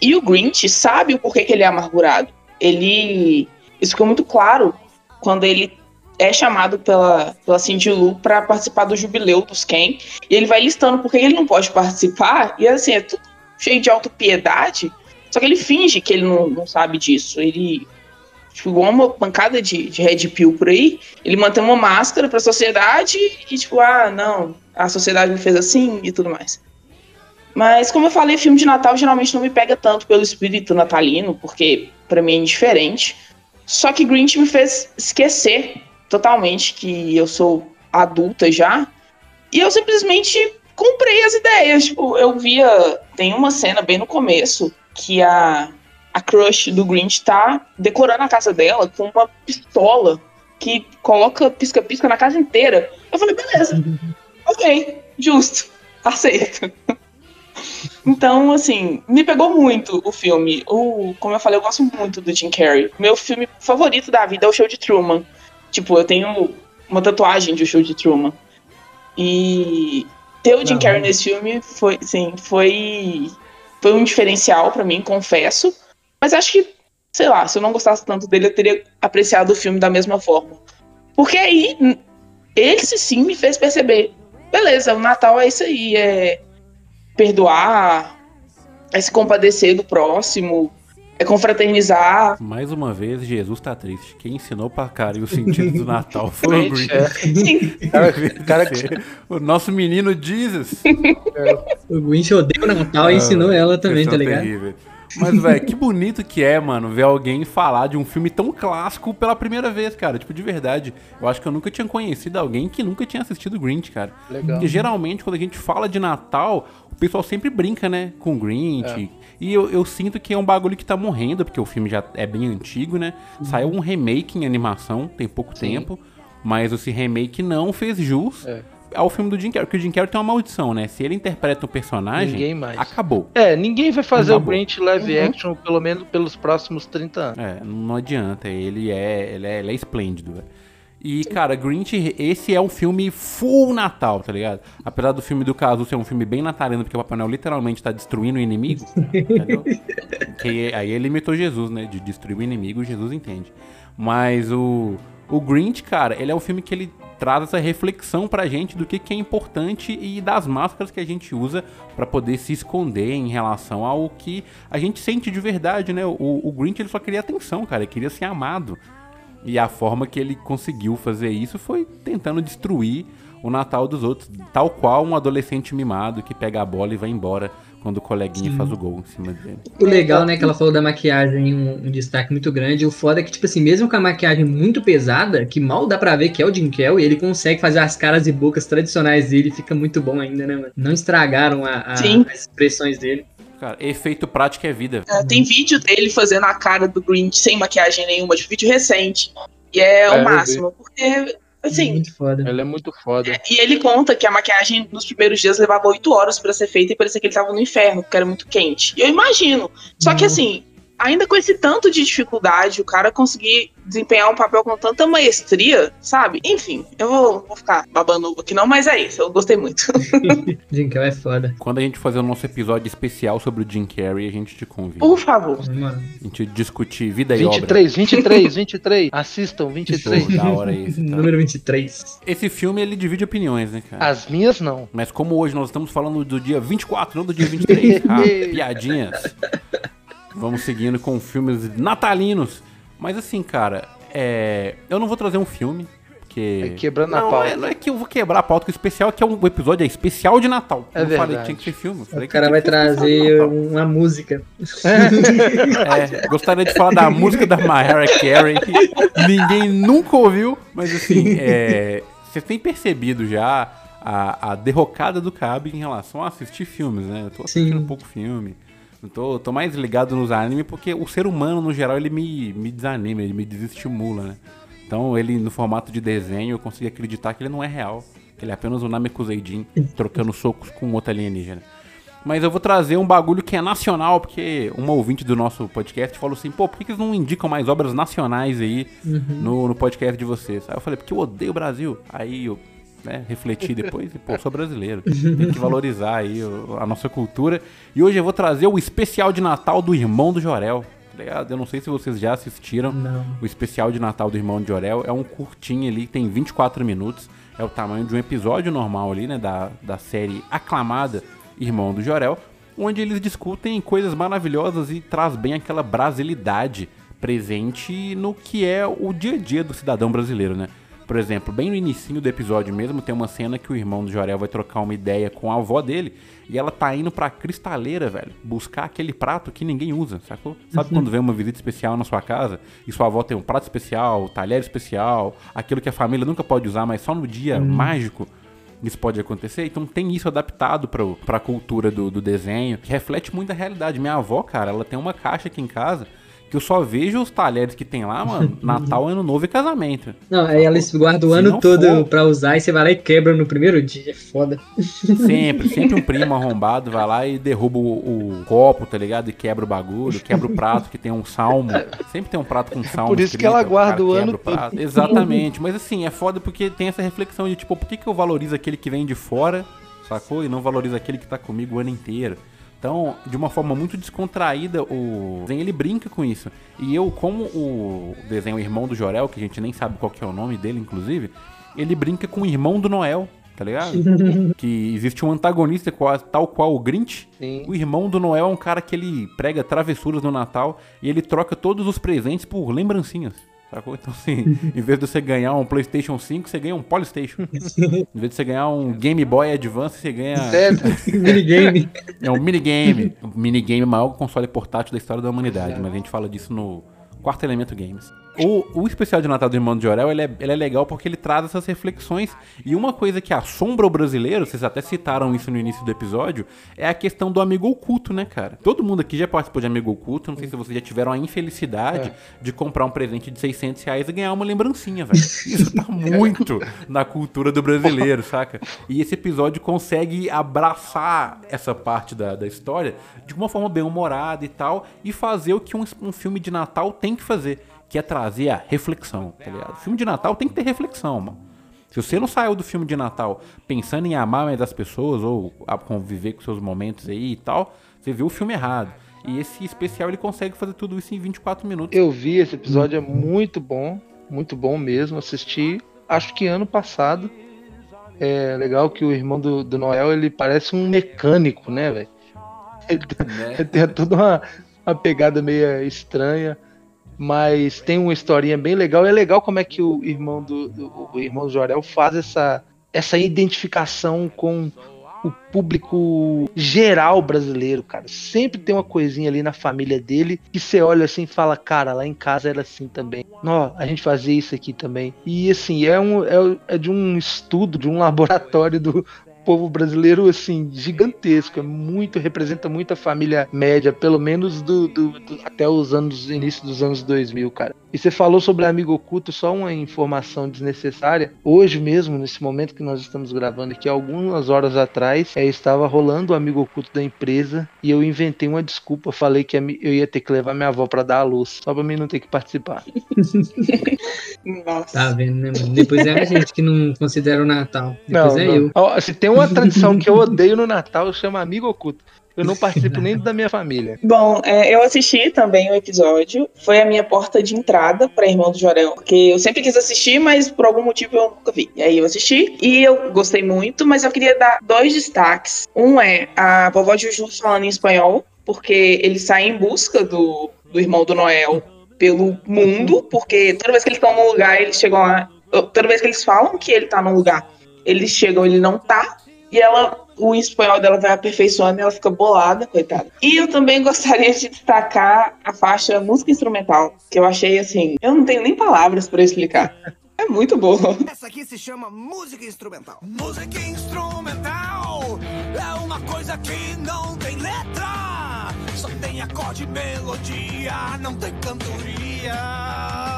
[0.00, 2.28] E o Grinch sabe o porquê que ele é amargurado.
[2.60, 3.48] Ele.
[3.80, 4.72] Isso ficou muito claro
[5.20, 5.76] quando ele
[6.20, 9.98] é chamado pela, pela Cindy Lou para participar do jubileu dos Ken.
[10.30, 12.54] E ele vai listando por que ele não pode participar.
[12.60, 13.20] E assim, é tudo
[13.58, 14.92] cheio de autopiedade.
[15.32, 17.40] Só que ele finge que ele não, não sabe disso.
[17.40, 17.88] Ele.
[18.58, 22.40] Tipo, igual uma pancada de, de Red Pill por aí, ele mantém uma máscara pra
[22.40, 23.16] sociedade
[23.48, 26.60] e, tipo, ah, não, a sociedade me fez assim e tudo mais.
[27.54, 31.36] Mas, como eu falei, filme de Natal geralmente não me pega tanto pelo espírito natalino,
[31.40, 33.14] porque pra mim é indiferente.
[33.64, 38.88] Só que Grinch me fez esquecer totalmente que eu sou adulta já.
[39.52, 41.84] E eu simplesmente comprei as ideias.
[41.84, 42.98] Tipo, eu via.
[43.14, 45.70] Tem uma cena bem no começo que a,
[46.12, 50.20] a crush do Grinch tá decorando a casa dela com uma pistola
[50.58, 52.90] que coloca pisca-pisca na casa inteira.
[53.12, 53.82] Eu falei, beleza,
[54.46, 55.70] ok, justo,
[56.04, 56.70] aceito.
[58.06, 60.62] Então, assim, me pegou muito o filme.
[60.66, 62.90] O, como eu falei, eu gosto muito do Jim Carrey.
[62.98, 65.24] Meu filme favorito da vida é o Show de Truman.
[65.70, 66.54] Tipo, eu tenho
[66.88, 68.32] uma tatuagem de O Show de Truman.
[69.16, 70.06] E
[70.42, 70.80] ter o Jim Aham.
[70.80, 73.30] Carrey nesse filme foi, sim, foi,
[73.82, 75.74] foi um diferencial pra mim, confesso.
[76.20, 76.66] Mas acho que,
[77.12, 80.20] sei lá, se eu não gostasse tanto dele, eu teria apreciado o filme da mesma
[80.20, 80.50] forma.
[81.16, 81.76] Porque aí,
[82.56, 84.12] ele sim me fez perceber.
[84.52, 86.40] Beleza, o Natal é isso aí, é
[87.16, 88.16] perdoar,
[88.92, 90.72] é se compadecer do próximo,
[91.18, 92.40] é confraternizar.
[92.40, 94.14] Mais uma vez, Jesus tá triste.
[94.16, 96.92] Quem ensinou pra cara e o sentido do Natal foi o Grinch.
[96.92, 97.08] é.
[97.08, 98.12] Sim, Cara,
[98.46, 100.82] cara que- O nosso menino Jesus.
[101.90, 104.42] O Grinch odeia o Natal e ensinou ela também, tá ligado?
[104.42, 104.74] terrível.
[105.16, 109.14] Mas, velho, que bonito que é, mano, ver alguém falar de um filme tão clássico
[109.14, 110.18] pela primeira vez, cara.
[110.18, 110.92] Tipo, de verdade.
[111.20, 114.12] Eu acho que eu nunca tinha conhecido alguém que nunca tinha assistido Grinch, cara.
[114.30, 114.56] Legal.
[114.56, 119.10] Porque geralmente, quando a gente fala de Natal, o pessoal sempre brinca, né, com Grinch.
[119.40, 122.02] E eu, eu sinto que é um bagulho que tá morrendo, porque o filme já
[122.14, 123.14] é bem antigo, né?
[123.42, 125.74] Saiu um remake em animação, tem pouco Sim.
[125.74, 125.98] tempo.
[126.42, 128.62] Mas esse remake não fez jus É.
[128.94, 129.66] ao filme do Jim Carrey.
[129.66, 130.88] Porque o Jim Carrey tem uma maldição, né?
[130.88, 132.78] Se ele interpreta um personagem, Ninguém mais.
[132.78, 133.30] acabou.
[133.34, 134.48] É, ninguém vai fazer Acabou.
[134.48, 137.38] o Grinch live action pelo menos pelos próximos 30 anos.
[137.38, 138.48] É, não adianta.
[138.48, 140.44] Ele é, ele é, ele é esplêndido, velho.
[141.00, 144.60] E, cara, Grinch, esse é um filme full Natal, tá ligado?
[144.84, 147.80] Apesar do filme do Cazu ser um filme bem natalino, porque o Papai Noel literalmente
[147.80, 149.62] tá destruindo o inimigo, entendeu?
[150.42, 151.84] Que aí ele imitou Jesus, né?
[151.84, 153.52] De destruir o inimigo, Jesus entende.
[153.96, 154.96] Mas o,
[155.28, 158.86] o Grinch, cara, ele é um filme que ele traz essa reflexão pra gente do
[158.86, 161.64] que, que é importante e das máscaras que a gente usa
[161.96, 166.06] pra poder se esconder em relação ao que a gente sente de verdade, né?
[166.06, 168.78] O, o Grinch ele só queria atenção, cara, ele queria ser amado.
[169.44, 173.06] E a forma que ele conseguiu fazer isso foi tentando destruir
[173.42, 177.08] o Natal dos outros, tal qual um adolescente mimado que pega a bola e vai
[177.08, 177.50] embora
[177.82, 179.58] quando o coleguinha faz o gol em cima dele.
[179.80, 182.84] O legal, né, que ela falou da maquiagem, um, um destaque muito grande.
[182.84, 185.96] O foda é que, tipo assim, mesmo com a maquiagem muito pesada, que mal dá
[185.96, 189.30] pra ver que é o Jim Carrey, ele consegue fazer as caras e bocas tradicionais
[189.30, 190.72] dele, fica muito bom ainda, né, mano?
[190.76, 192.24] Não estragaram a- a- Sim.
[192.32, 193.24] as expressões dele.
[193.60, 195.02] Cara, efeito prático é vida.
[195.08, 199.32] É, tem vídeo dele fazendo a cara do Grinch sem maquiagem nenhuma, de vídeo recente.
[199.74, 202.48] E é, É, o máximo, porque, assim, Muito foda.
[202.48, 203.40] Ele é muito foda.
[203.50, 206.92] e ele conta que a maquiagem nos primeiros dias levava oito horas pra ser feita
[206.92, 208.94] e parecia que ele tava no inferno, porque era muito quente.
[208.96, 209.70] E eu imagino.
[209.98, 210.26] Só que Uhum.
[210.26, 210.64] assim,
[210.98, 215.92] ainda com esse tanto de dificuldade, o cara conseguir desempenhar um papel com tanta maestria,
[216.00, 216.40] sabe?
[216.44, 219.84] Enfim, eu vou, vou ficar babando aqui não, mas é isso, eu gostei muito.
[220.70, 221.54] Jim Carrey é foda.
[221.58, 224.66] Quando a gente fazer o nosso episódio especial sobre o Jim Carrey, a gente te
[224.66, 224.98] convida.
[224.98, 225.58] Por favor.
[225.68, 227.60] Mano, A gente discutir vida e obra.
[227.60, 229.10] 23, 23, 23.
[229.12, 230.22] Assistam, 23.
[230.24, 231.16] Show, da hora esse, tá?
[231.16, 232.20] número 23.
[232.26, 234.06] Esse filme, ele divide opiniões, né, cara?
[234.06, 234.88] As minhas não.
[234.92, 239.34] Mas como hoje nós estamos falando do dia 24, não do dia 23, ah, piadinhas.
[240.34, 242.62] Vamos seguindo com filmes natalinos.
[242.98, 244.74] Mas assim, cara, é...
[244.88, 245.86] eu não vou trazer um filme,
[246.20, 246.62] porque...
[246.64, 247.48] É quebrando a não, pauta.
[247.48, 249.26] É, não é que eu vou quebrar a pauta, que o especial é que é
[249.26, 250.88] um episódio é especial de Natal.
[250.94, 252.02] É eu falei que tinha que ser filme.
[252.02, 254.42] O cara vai trazer uma música.
[254.84, 258.72] É, gostaria de falar da música da Mariah Carey, que
[259.26, 263.70] ninguém nunca ouviu, mas assim, é, você tem percebido já
[264.00, 267.24] a, a derrocada do Cabe em relação a assistir filmes, né?
[267.26, 267.84] Eu tô assistindo Sim.
[267.84, 268.54] um pouco filme,
[269.02, 272.52] eu tô, tô mais ligado nos animes porque o ser humano, no geral, ele me,
[272.52, 274.36] me desanima, ele me desestimula, né?
[274.86, 278.02] Então, ele no formato de desenho, eu consigo acreditar que ele não é real,
[278.36, 281.62] que ele é apenas um Namekuseidin trocando socos com outro alienígena.
[282.24, 286.18] Mas eu vou trazer um bagulho que é nacional, porque uma ouvinte do nosso podcast
[286.18, 290.16] falou assim, pô, por que eles não indicam mais obras nacionais aí no, no podcast
[290.16, 290.64] de vocês?
[290.68, 291.98] Aí eu falei, porque eu odeio o Brasil.
[292.08, 292.58] Aí eu
[293.08, 295.02] né, refleti depois e, pô, sou brasileiro.
[295.02, 296.40] Tem que valorizar aí
[296.78, 297.60] a nossa cultura.
[297.96, 300.84] E hoje eu vou trazer o especial de Natal do Irmão do Jorel.
[301.16, 301.46] Tá?
[301.48, 302.92] Eu não sei se vocês já assistiram.
[302.92, 303.24] Não.
[303.40, 307.28] O especial de Natal do Irmão de Jorel é um curtinho ali, tem 24 minutos.
[307.58, 309.38] É o tamanho de um episódio normal ali, né?
[309.38, 311.24] Da, da série aclamada
[311.58, 312.38] Irmão do Jorel.
[312.76, 316.88] Onde eles discutem coisas maravilhosas e traz bem aquela brasilidade
[317.20, 320.68] presente no que é o dia a dia do cidadão brasileiro, né?
[321.08, 324.12] Por exemplo, bem no início do episódio mesmo, tem uma cena que o irmão do
[324.12, 326.12] Jorel vai trocar uma ideia com a avó dele
[326.50, 330.54] e ela tá indo pra cristaleira, velho, buscar aquele prato que ninguém usa, sacou?
[330.68, 333.62] Sabe quando vem uma visita especial na sua casa e sua avó tem um prato
[333.62, 338.28] especial, talher especial, aquilo que a família nunca pode usar, mas só no dia mágico
[338.82, 339.64] isso pode acontecer.
[339.64, 343.98] Então tem isso adaptado pro, pra cultura do, do desenho, que reflete muito a realidade.
[343.98, 346.06] Minha avó, cara, ela tem uma caixa aqui em casa
[346.48, 350.14] que eu só vejo os talheres que tem lá, mano, Natal, Ano Novo e casamento.
[350.30, 352.84] Não, aí elas guardam o Se ano não todo for- pra usar e você vai
[352.84, 354.10] lá e quebra no primeiro dia.
[354.10, 354.58] É foda.
[354.78, 359.28] Sempre, sempre um primo arrombado vai lá e derruba o, o copo, tá ligado?
[359.30, 361.70] E quebra o bagulho, quebra o prato que tem um salmo.
[362.12, 363.08] Sempre tem um prato com salmo.
[363.10, 364.80] por isso que escrito, ela o cara guarda o quebra ano prato.
[364.80, 368.14] Exatamente, mas assim, é foda porque tem essa reflexão de tipo, por que, que eu
[368.14, 369.64] valorizo aquele que vem de fora,
[370.08, 370.44] sacou?
[370.44, 372.36] E não valorizo aquele que tá comigo o ano inteiro.
[372.78, 376.50] Então, de uma forma muito descontraída, o desenho ele brinca com isso.
[376.78, 380.22] E eu, como o desenho Irmão do Jorel, que a gente nem sabe qual que
[380.22, 381.30] é o nome dele, inclusive,
[381.76, 383.92] ele brinca com o irmão do Noel, tá ligado?
[384.56, 385.92] que existe um antagonista
[386.30, 387.28] tal qual o Grinch.
[387.36, 387.64] Sim.
[387.66, 391.20] O irmão do Noel é um cara que ele prega travessuras no Natal e ele
[391.20, 393.34] troca todos os presentes por lembrancinhas.
[393.70, 393.94] Sacou?
[393.94, 397.42] Então, assim, em vez de você ganhar um PlayStation 5, você ganha um Polystation.
[397.52, 400.38] em vez de você ganhar um Game Boy Advance, você ganha.
[400.50, 400.78] Sério?
[401.06, 401.88] Minigame.
[402.22, 403.16] É um minigame.
[403.22, 406.28] O minigame é o maior console portátil da história da humanidade, mas a gente fala
[406.28, 406.82] disso no
[407.22, 408.10] Quarto Elemento Games.
[408.44, 411.08] O, o especial de Natal do Irmão de Jorel, ele é, ele é legal porque
[411.08, 412.36] ele traz essas reflexões.
[412.64, 416.46] E uma coisa que assombra o brasileiro, vocês até citaram isso no início do episódio,
[416.76, 418.58] é a questão do amigo oculto, né, cara?
[418.62, 421.18] Todo mundo aqui já participou de amigo oculto, não sei se vocês já tiveram a
[421.18, 425.18] infelicidade de comprar um presente de 600 reais e ganhar uma lembrancinha, velho.
[425.18, 428.60] Isso tá muito na cultura do brasileiro, saca?
[428.88, 434.44] E esse episódio consegue abraçar essa parte da, da história de uma forma bem humorada
[434.44, 437.98] e tal, e fazer o que um, um filme de Natal tem que fazer, que
[437.98, 439.76] é trazer a reflexão, tá ligado?
[439.76, 441.38] filme de Natal tem que ter reflexão, mano.
[441.90, 445.50] Se você não saiu do filme de Natal pensando em amar mais as pessoas ou
[445.86, 448.92] conviver com seus momentos aí e tal, você viu o filme errado.
[449.26, 451.96] E esse especial ele consegue fazer tudo isso em 24 minutos.
[451.96, 455.16] Eu vi esse episódio, é muito bom, muito bom mesmo.
[455.18, 457.30] Assisti, acho que ano passado.
[458.20, 462.08] É legal que o irmão do, do Noel ele parece um mecânico, né, velho?
[462.88, 463.54] Ele, tem- Né?
[463.54, 464.42] ele tem toda uma,
[464.86, 466.56] uma pegada meio estranha,
[467.18, 469.04] mas tem uma historinha bem legal.
[469.04, 472.62] É legal como é que o irmão do, do- o irmão Jorel faz essa,
[472.92, 474.70] essa identificação com
[475.24, 478.04] o público geral brasileiro, cara.
[478.06, 481.92] Sempre tem uma coisinha ali na família dele que você olha assim e fala, cara,
[481.92, 483.24] lá em casa era assim também.
[483.44, 485.12] Ó, a gente fazia isso aqui também.
[485.26, 489.04] E assim, é, um, é, é de um estudo, de um laboratório do
[489.48, 491.58] povo brasileiro, assim, gigantesco.
[491.58, 496.28] É muito, representa muito a família média, pelo menos do, do- do- até os anos,
[496.30, 497.74] início dos anos 2000, cara.
[497.92, 501.32] E você falou sobre amigo oculto, só uma informação desnecessária.
[501.42, 506.32] Hoje mesmo, nesse momento que nós estamos gravando aqui, algumas horas atrás, é, estava rolando
[506.32, 509.10] o amigo oculto da empresa e eu inventei uma desculpa.
[509.10, 511.82] Falei que eu ia ter que levar minha avó pra dar a luz, só pra
[511.82, 512.84] mim não ter que participar.
[514.44, 514.92] Nossa.
[514.92, 515.74] Tá vendo, né, mano?
[515.74, 517.96] Depois é a gente que não considera o Natal.
[518.06, 518.54] Depois não, é não.
[518.54, 518.70] eu.
[518.74, 522.04] Ó, Se tem uma tradição que eu odeio no Natal, chama amigo oculto.
[522.38, 523.98] Eu não participo nem da minha família.
[524.00, 526.48] Bom, é, eu assisti também o episódio.
[526.64, 528.92] Foi a minha porta de entrada pra Irmão do Jorel.
[528.92, 531.68] Porque eu sempre quis assistir, mas por algum motivo eu nunca vi.
[531.74, 535.66] E aí eu assisti e eu gostei muito, mas eu queria dar dois destaques.
[535.74, 540.78] Um é a vovó Juju falando em espanhol, porque ele sai em busca do, do
[540.78, 541.60] irmão do Noel
[541.98, 545.28] pelo mundo, porque toda vez que eles estão num lugar, eles chegam lá.
[545.50, 547.50] Toda vez que eles falam que ele tá num lugar,
[547.84, 549.16] eles chegam, ele não tá.
[549.50, 553.06] E ela, o espanhol dela vai aperfeiçoando e ela fica bolada, coitada.
[553.22, 558.14] E eu também gostaria de destacar a faixa música instrumental, que eu achei assim, eu
[558.14, 559.74] não tenho nem palavras pra explicar.
[560.18, 560.98] É muito boa.
[561.10, 562.98] Essa aqui se chama música instrumental.
[563.02, 565.18] Música instrumental
[565.54, 568.48] é uma coisa que não tem letra.
[568.74, 573.17] Só tem acorde e melodia, não tem cantoria.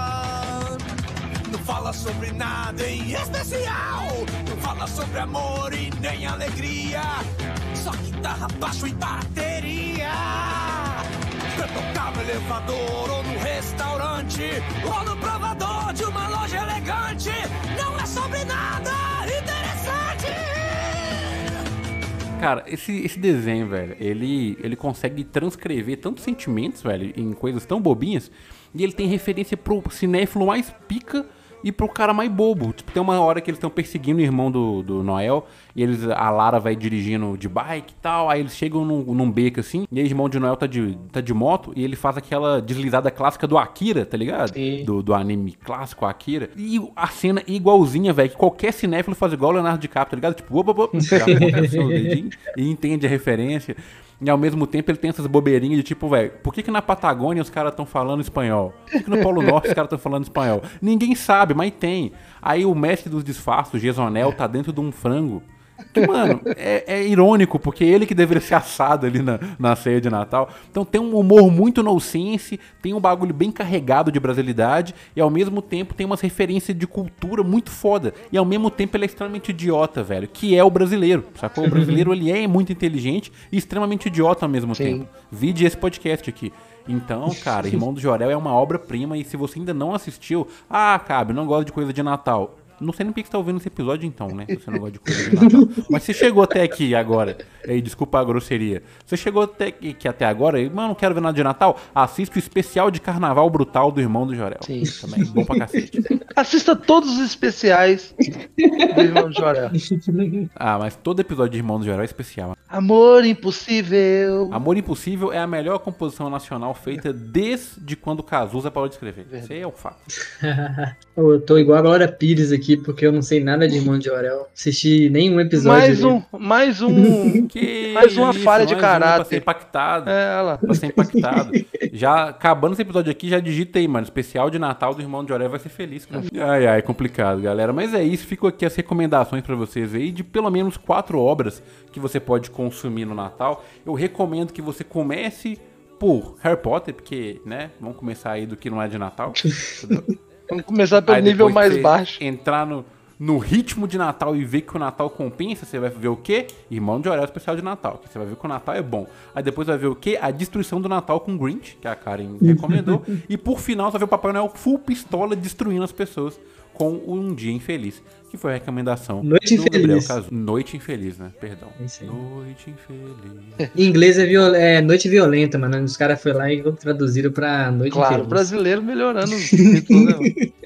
[1.51, 4.07] Não fala sobre nada em especial.
[4.49, 7.03] Não fala sobre amor e nem alegria.
[7.75, 10.11] Só guitarra, baixo e bateria.
[11.57, 14.43] Pra tocar no elevador ou no restaurante
[14.85, 17.31] Ou no provador de uma loja elegante
[17.77, 18.91] Não é sobre nada
[19.27, 20.27] interessante
[22.41, 27.79] Cara, esse, esse desenho, velho, ele, ele consegue transcrever tantos sentimentos, velho, em coisas tão
[27.79, 28.31] bobinhas,
[28.75, 31.27] e ele tem referência pro cinéfilo mais pica
[31.63, 32.73] e pro cara mais bobo.
[32.73, 35.47] Tipo, tem uma hora que eles estão perseguindo o irmão do, do Noel,
[35.81, 39.31] e eles, a Lara vai dirigindo de bike e tal, aí eles chegam num, num
[39.31, 42.19] beco assim, e aí irmão de Noel tá de, tá de moto, e ele faz
[42.19, 44.53] aquela deslizada clássica do Akira, tá ligado?
[44.53, 44.85] Sim.
[44.85, 46.51] Do, do anime clássico Akira.
[46.55, 50.35] E a cena igualzinha, velho, que qualquer cinéfilo faz igual o Leonardo DiCaprio, tá ligado?
[50.35, 50.99] Tipo, opa, opa,
[52.59, 53.75] e entende a referência.
[54.21, 56.83] E ao mesmo tempo ele tem essas bobeirinhas de tipo, velho, por que, que na
[56.83, 58.75] Patagônia os caras estão falando espanhol?
[58.85, 60.63] Por que, que no Polo Norte os caras estão falando espanhol?
[60.83, 62.13] Ninguém sabe, mas tem.
[62.43, 65.43] Aí o mestre dos disfarces, o Gesonel, tá dentro de um frango.
[65.93, 70.01] Que, mano, é, é irônico, porque ele que deveria ser assado ali na, na ceia
[70.01, 70.49] de Natal.
[70.71, 75.31] Então tem um humor muito nonsense, tem um bagulho bem carregado de brasilidade, e ao
[75.31, 78.15] mesmo tempo tem umas referências de cultura muito foda.
[78.31, 81.65] E ao mesmo tempo ele é extremamente idiota, velho, que é o brasileiro, sacou?
[81.67, 84.85] O brasileiro ele é muito inteligente e extremamente idiota ao mesmo Sim.
[84.85, 85.09] tempo.
[85.31, 86.53] Vide esse podcast aqui.
[86.89, 90.99] Então, cara, Irmão do Jorel é uma obra-prima e se você ainda não assistiu, ah,
[90.99, 92.57] cabe, não gosta de coisa de Natal.
[92.81, 94.47] Não sei nem por que você tá ouvindo esse episódio então, né?
[94.49, 95.85] Se você não gosta de coisa de Natal.
[95.91, 97.37] Mas você chegou até aqui agora.
[97.67, 98.83] Aí, desculpa a grosseria.
[99.07, 101.79] Você chegou até aqui aqui até agora e, mano, não quero ver nada de Natal.
[101.95, 104.61] Assiste o especial de carnaval brutal do Irmão do Jorel.
[104.63, 104.83] Sim.
[105.01, 106.01] Também, bom pra cacete.
[106.35, 109.71] Assista todos os especiais do Irmão de Jorel.
[110.57, 112.57] Ah, mas todo episódio de Irmão do Jorel é especial.
[112.69, 114.49] Amor impossível.
[114.53, 119.27] Amor Impossível é a melhor composição nacional feita desde quando Cazuza parou de escrever.
[119.33, 120.01] Isso aí é o fato.
[121.17, 124.11] Eu tô igual a Glória Pires aqui, porque eu não sei nada de Irmão de
[124.11, 124.49] Orel.
[124.55, 125.79] Assisti nenhum episódio.
[125.81, 127.47] Mais um, mais um.
[127.51, 129.27] Que Mais uma falha de mais um Pra caráter.
[129.27, 130.11] ser impactado.
[130.11, 130.59] É, olha lá.
[130.59, 131.51] Pra ser impactado.
[131.93, 134.05] Já acabando esse episódio aqui, já digita aí, mano.
[134.05, 136.25] Especial de Natal do Irmão de Oré vai ser feliz, cara.
[136.49, 137.73] Ai, ai, complicado, galera.
[137.73, 138.27] Mas é isso.
[138.27, 141.63] Ficam aqui as recomendações pra vocês aí de pelo menos quatro obras
[141.93, 143.65] que você pode consumir no Natal.
[143.85, 145.59] Eu recomendo que você comece
[145.99, 147.71] por Harry Potter, porque, né?
[147.81, 149.33] Vamos começar aí do que não é de Natal.
[150.51, 152.23] Vamos começar pelo Aí nível mais baixo.
[152.23, 152.85] Entrar no,
[153.19, 156.49] no ritmo de Natal e ver que o Natal compensa, você vai ver o quê?
[156.71, 157.99] Irmão de Orel especial de Natal.
[157.99, 159.07] Que você vai ver que o Natal é bom.
[159.35, 160.19] Aí depois vai ver o quê?
[160.21, 163.05] A destruição do Natal com Grinch, que a Karen recomendou.
[163.29, 166.41] e por final você vai ver o Papai Noel full pistola destruindo as pessoas
[166.81, 168.03] com Um Dia Infeliz.
[168.31, 170.07] Que foi a recomendação Noite do Gabriel Infeliz.
[170.07, 170.29] Casu.
[170.33, 171.33] Noite Infeliz, né?
[171.41, 171.69] Perdão.
[171.81, 172.05] É.
[172.05, 173.71] Noite Infeliz.
[173.77, 175.83] Em inglês é, viol- é Noite Violenta, mano.
[175.83, 178.29] Os caras foram lá e traduziram pra Noite Claro, Infeliz.
[178.29, 179.51] brasileiro melhorando os?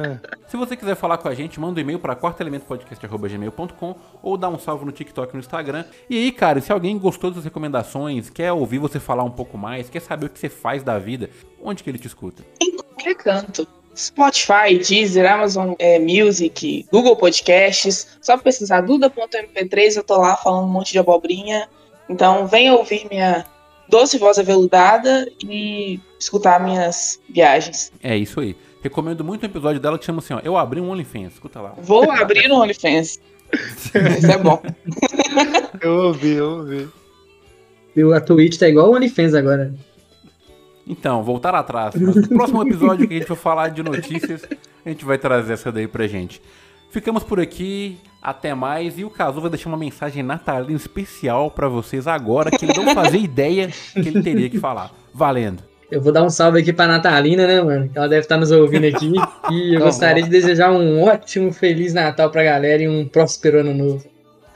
[0.00, 0.16] É.
[0.46, 4.56] Se você quiser falar com a gente, manda um e-mail para quartoelementopodcast.gmail.com ou dá um
[4.56, 5.84] salve no TikTok e no Instagram.
[6.08, 9.90] E aí, cara, se alguém gostou das recomendações, quer ouvir você falar um pouco mais,
[9.90, 11.28] quer saber o que você faz da vida,
[11.60, 12.44] onde que ele te escuta?
[12.62, 13.66] Em qualquer canto.
[13.98, 18.06] Spotify, Deezer, Amazon é, Music, Google Podcasts.
[18.22, 21.68] Só pesquisar duda.mp3, eu tô lá falando um monte de abobrinha.
[22.08, 23.44] Então venha ouvir minha
[23.88, 27.92] doce voz aveludada e escutar minhas viagens.
[28.00, 28.54] É isso aí.
[28.80, 31.74] Recomendo muito um episódio dela que chama assim, ó, Eu Abri um OnlyFans, escuta lá.
[31.78, 33.20] Vou abrir um OnlyFans.
[33.52, 34.62] Isso é bom.
[35.80, 36.88] Eu ouvi, eu ouvi.
[38.14, 39.72] A Twitch tá igual o OnlyFans agora.
[40.88, 41.94] Então, voltar atrás.
[41.94, 44.42] Mas no próximo episódio que a gente for falar de notícias,
[44.84, 46.40] a gente vai trazer essa daí pra gente.
[46.90, 48.98] Ficamos por aqui, até mais.
[48.98, 52.94] E o Cazu vai deixar uma mensagem natalina especial pra vocês agora, que ele não
[52.94, 54.90] fazia ideia que ele teria que falar.
[55.12, 55.62] Valendo.
[55.90, 57.88] Eu vou dar um salve aqui pra Natalina, né, mano?
[57.88, 59.12] Que ela deve estar nos ouvindo aqui.
[59.50, 63.60] E eu Tá gostaria de desejar um ótimo, feliz Natal pra galera e um próspero
[63.60, 64.04] ano novo.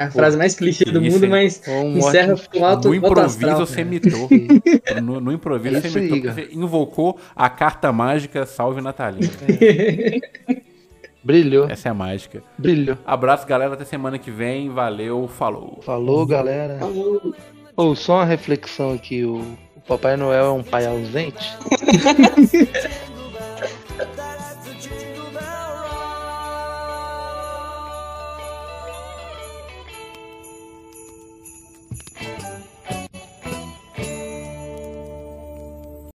[0.07, 3.27] A frase mais clichê do mundo, mas Um encerra ótimo- com alto, no alto improviso
[3.47, 3.89] astral, você cara.
[3.89, 4.29] mitou.
[5.03, 6.23] No, no improviso É você isso aí, mitou.
[6.23, 6.35] cara.
[6.35, 9.29] Você invocou a carta mágica Salve Natalina.
[11.25, 12.43] Brilhou, Essa é a mágica.
[12.59, 12.99] brilhou.
[13.07, 13.75] Abraço, galera.
[13.75, 14.69] Até semana que vem.
[14.71, 15.79] Valeu, falou.
[15.83, 16.81] Falou, galera.
[17.77, 19.37] Ou só uma reflexão aqui, o,
[19.77, 21.49] o Papai Noel é um pai ausente?